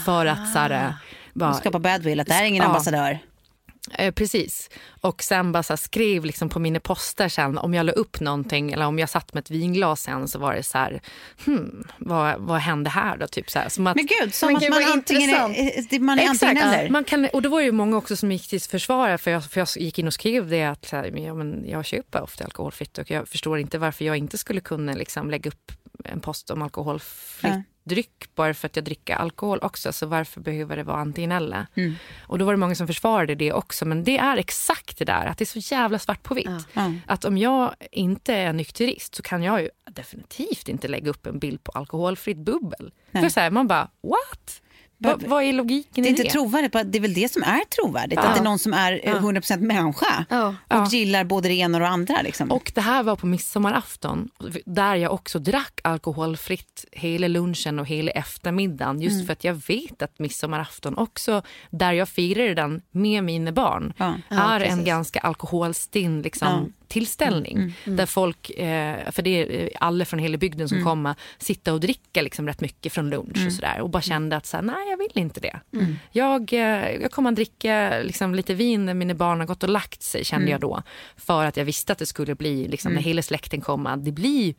[0.06, 0.94] för att så här,
[1.34, 2.68] bara, skapa badwill, att det här är ingen Ja.
[2.68, 3.20] ambassadör.
[3.98, 4.70] Eh, precis.
[5.02, 8.20] Och sen bara så här, skrev liksom på mina poster sen om jag la upp
[8.20, 11.02] någonting eller om jag satt med ett vinglas sen så var det så här,
[11.46, 13.28] hmm, vad, vad hände här då?
[13.28, 13.70] Typ så här.
[13.70, 16.76] Som att, Men gud, som Men att gud, man antingen är, man är antingen Exakt.
[16.76, 16.90] eller.
[16.90, 19.44] Man kan, och då var det ju många också som gick till försvar för jag,
[19.46, 22.22] för jag gick in och skrev det att så här, men ja, men jag köper
[22.22, 25.72] ofta alkoholfritt och jag förstår inte varför jag inte skulle kunna liksom lägga upp
[26.04, 27.64] en post om alkoholfritt Ja.
[27.84, 29.94] Dryck bara för att jag dricker alkohol också.
[29.94, 31.68] Så varför behöver det vara antingen eller?
[31.76, 31.96] Mm.
[32.28, 33.86] Och då var det många som försvarade det också.
[33.86, 36.68] Men det är exakt det där, att det är så jävla svart på vitt.
[36.74, 36.94] Ja.
[37.08, 41.40] Att om jag inte är nykterist så kan jag ju definitivt inte lägga upp en
[41.40, 42.92] bild på alkoholfritt bubbel.
[43.12, 44.62] För så här, man bara, what?
[45.04, 46.30] Va, vad är logiken Det är i inte det?
[46.30, 48.20] trovärdigt, bara- det är väl det som är trovärdigt.
[48.24, 48.28] Ja.
[48.30, 50.48] Att det är någon som är eh, 100% människa Ja.
[50.48, 50.88] och Ja.
[50.92, 52.22] gillar både det ena och det andra.
[52.22, 52.52] Liksom.
[52.52, 54.30] Och det här var på midsommarafton
[54.66, 59.02] där jag också drack alkoholfritt hela lunchen och hela eftermiddagen.
[59.02, 59.26] Just Mm.
[59.26, 63.94] för att jag vet att midsommarafton också, där jag firade den med mina barn,
[64.30, 64.86] är en precis.
[64.86, 67.28] ganska alkoholstinn liksom, Ja.
[67.28, 67.44] Mm.
[67.44, 67.74] tillställning.
[67.86, 71.80] Där folk, eh, för det är eh, alla från hela bygden som kommer, sitta och
[71.80, 73.48] dricka liksom rätt mycket från lunch Mm.
[73.48, 73.82] och sådär.
[73.82, 75.60] Och bara kände att så här, nej jag vill inte det.
[76.12, 79.70] Jag, eh, jag kommer att dricka liksom, lite vin när mina barn har gått och
[79.70, 80.84] lagt sig kände jag då.
[81.18, 84.50] För att jag visste att det skulle bli, liksom, när hela släkten kommer, det blir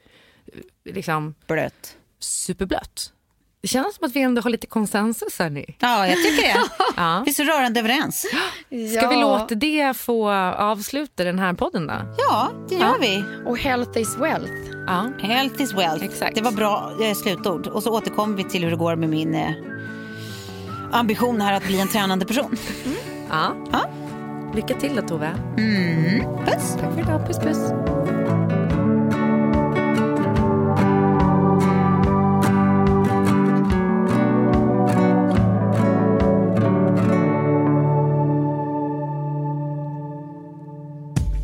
[0.46, 1.96] eh, liksom Blöt.
[2.18, 3.12] superblött.
[3.64, 5.64] Det känns som att vi ändå har lite konsensus här nu.
[5.78, 6.56] Ja, jag tycker det.
[6.96, 7.22] Ja.
[7.26, 8.26] Vi är så rörande överens.
[8.98, 11.94] Ska vi låta det få avsluta den här podden då?
[12.18, 13.24] Ja, det gör vi.
[13.46, 14.52] Och health is wealth.
[14.86, 15.10] Ja.
[15.20, 16.04] Health is wealth.
[16.04, 16.34] Exakt.
[16.34, 17.66] Det var bra eh, slutord.
[17.66, 19.50] Och så återkommer vi till hur det går med min eh,
[20.92, 22.56] ambition här att bli en tränande person.
[23.30, 23.56] ja.
[23.72, 23.80] Ja.
[24.54, 25.30] Lycka till då Tove.
[26.46, 26.76] Puss!
[26.80, 27.26] Tack för idag.
[27.26, 27.58] Puss puss.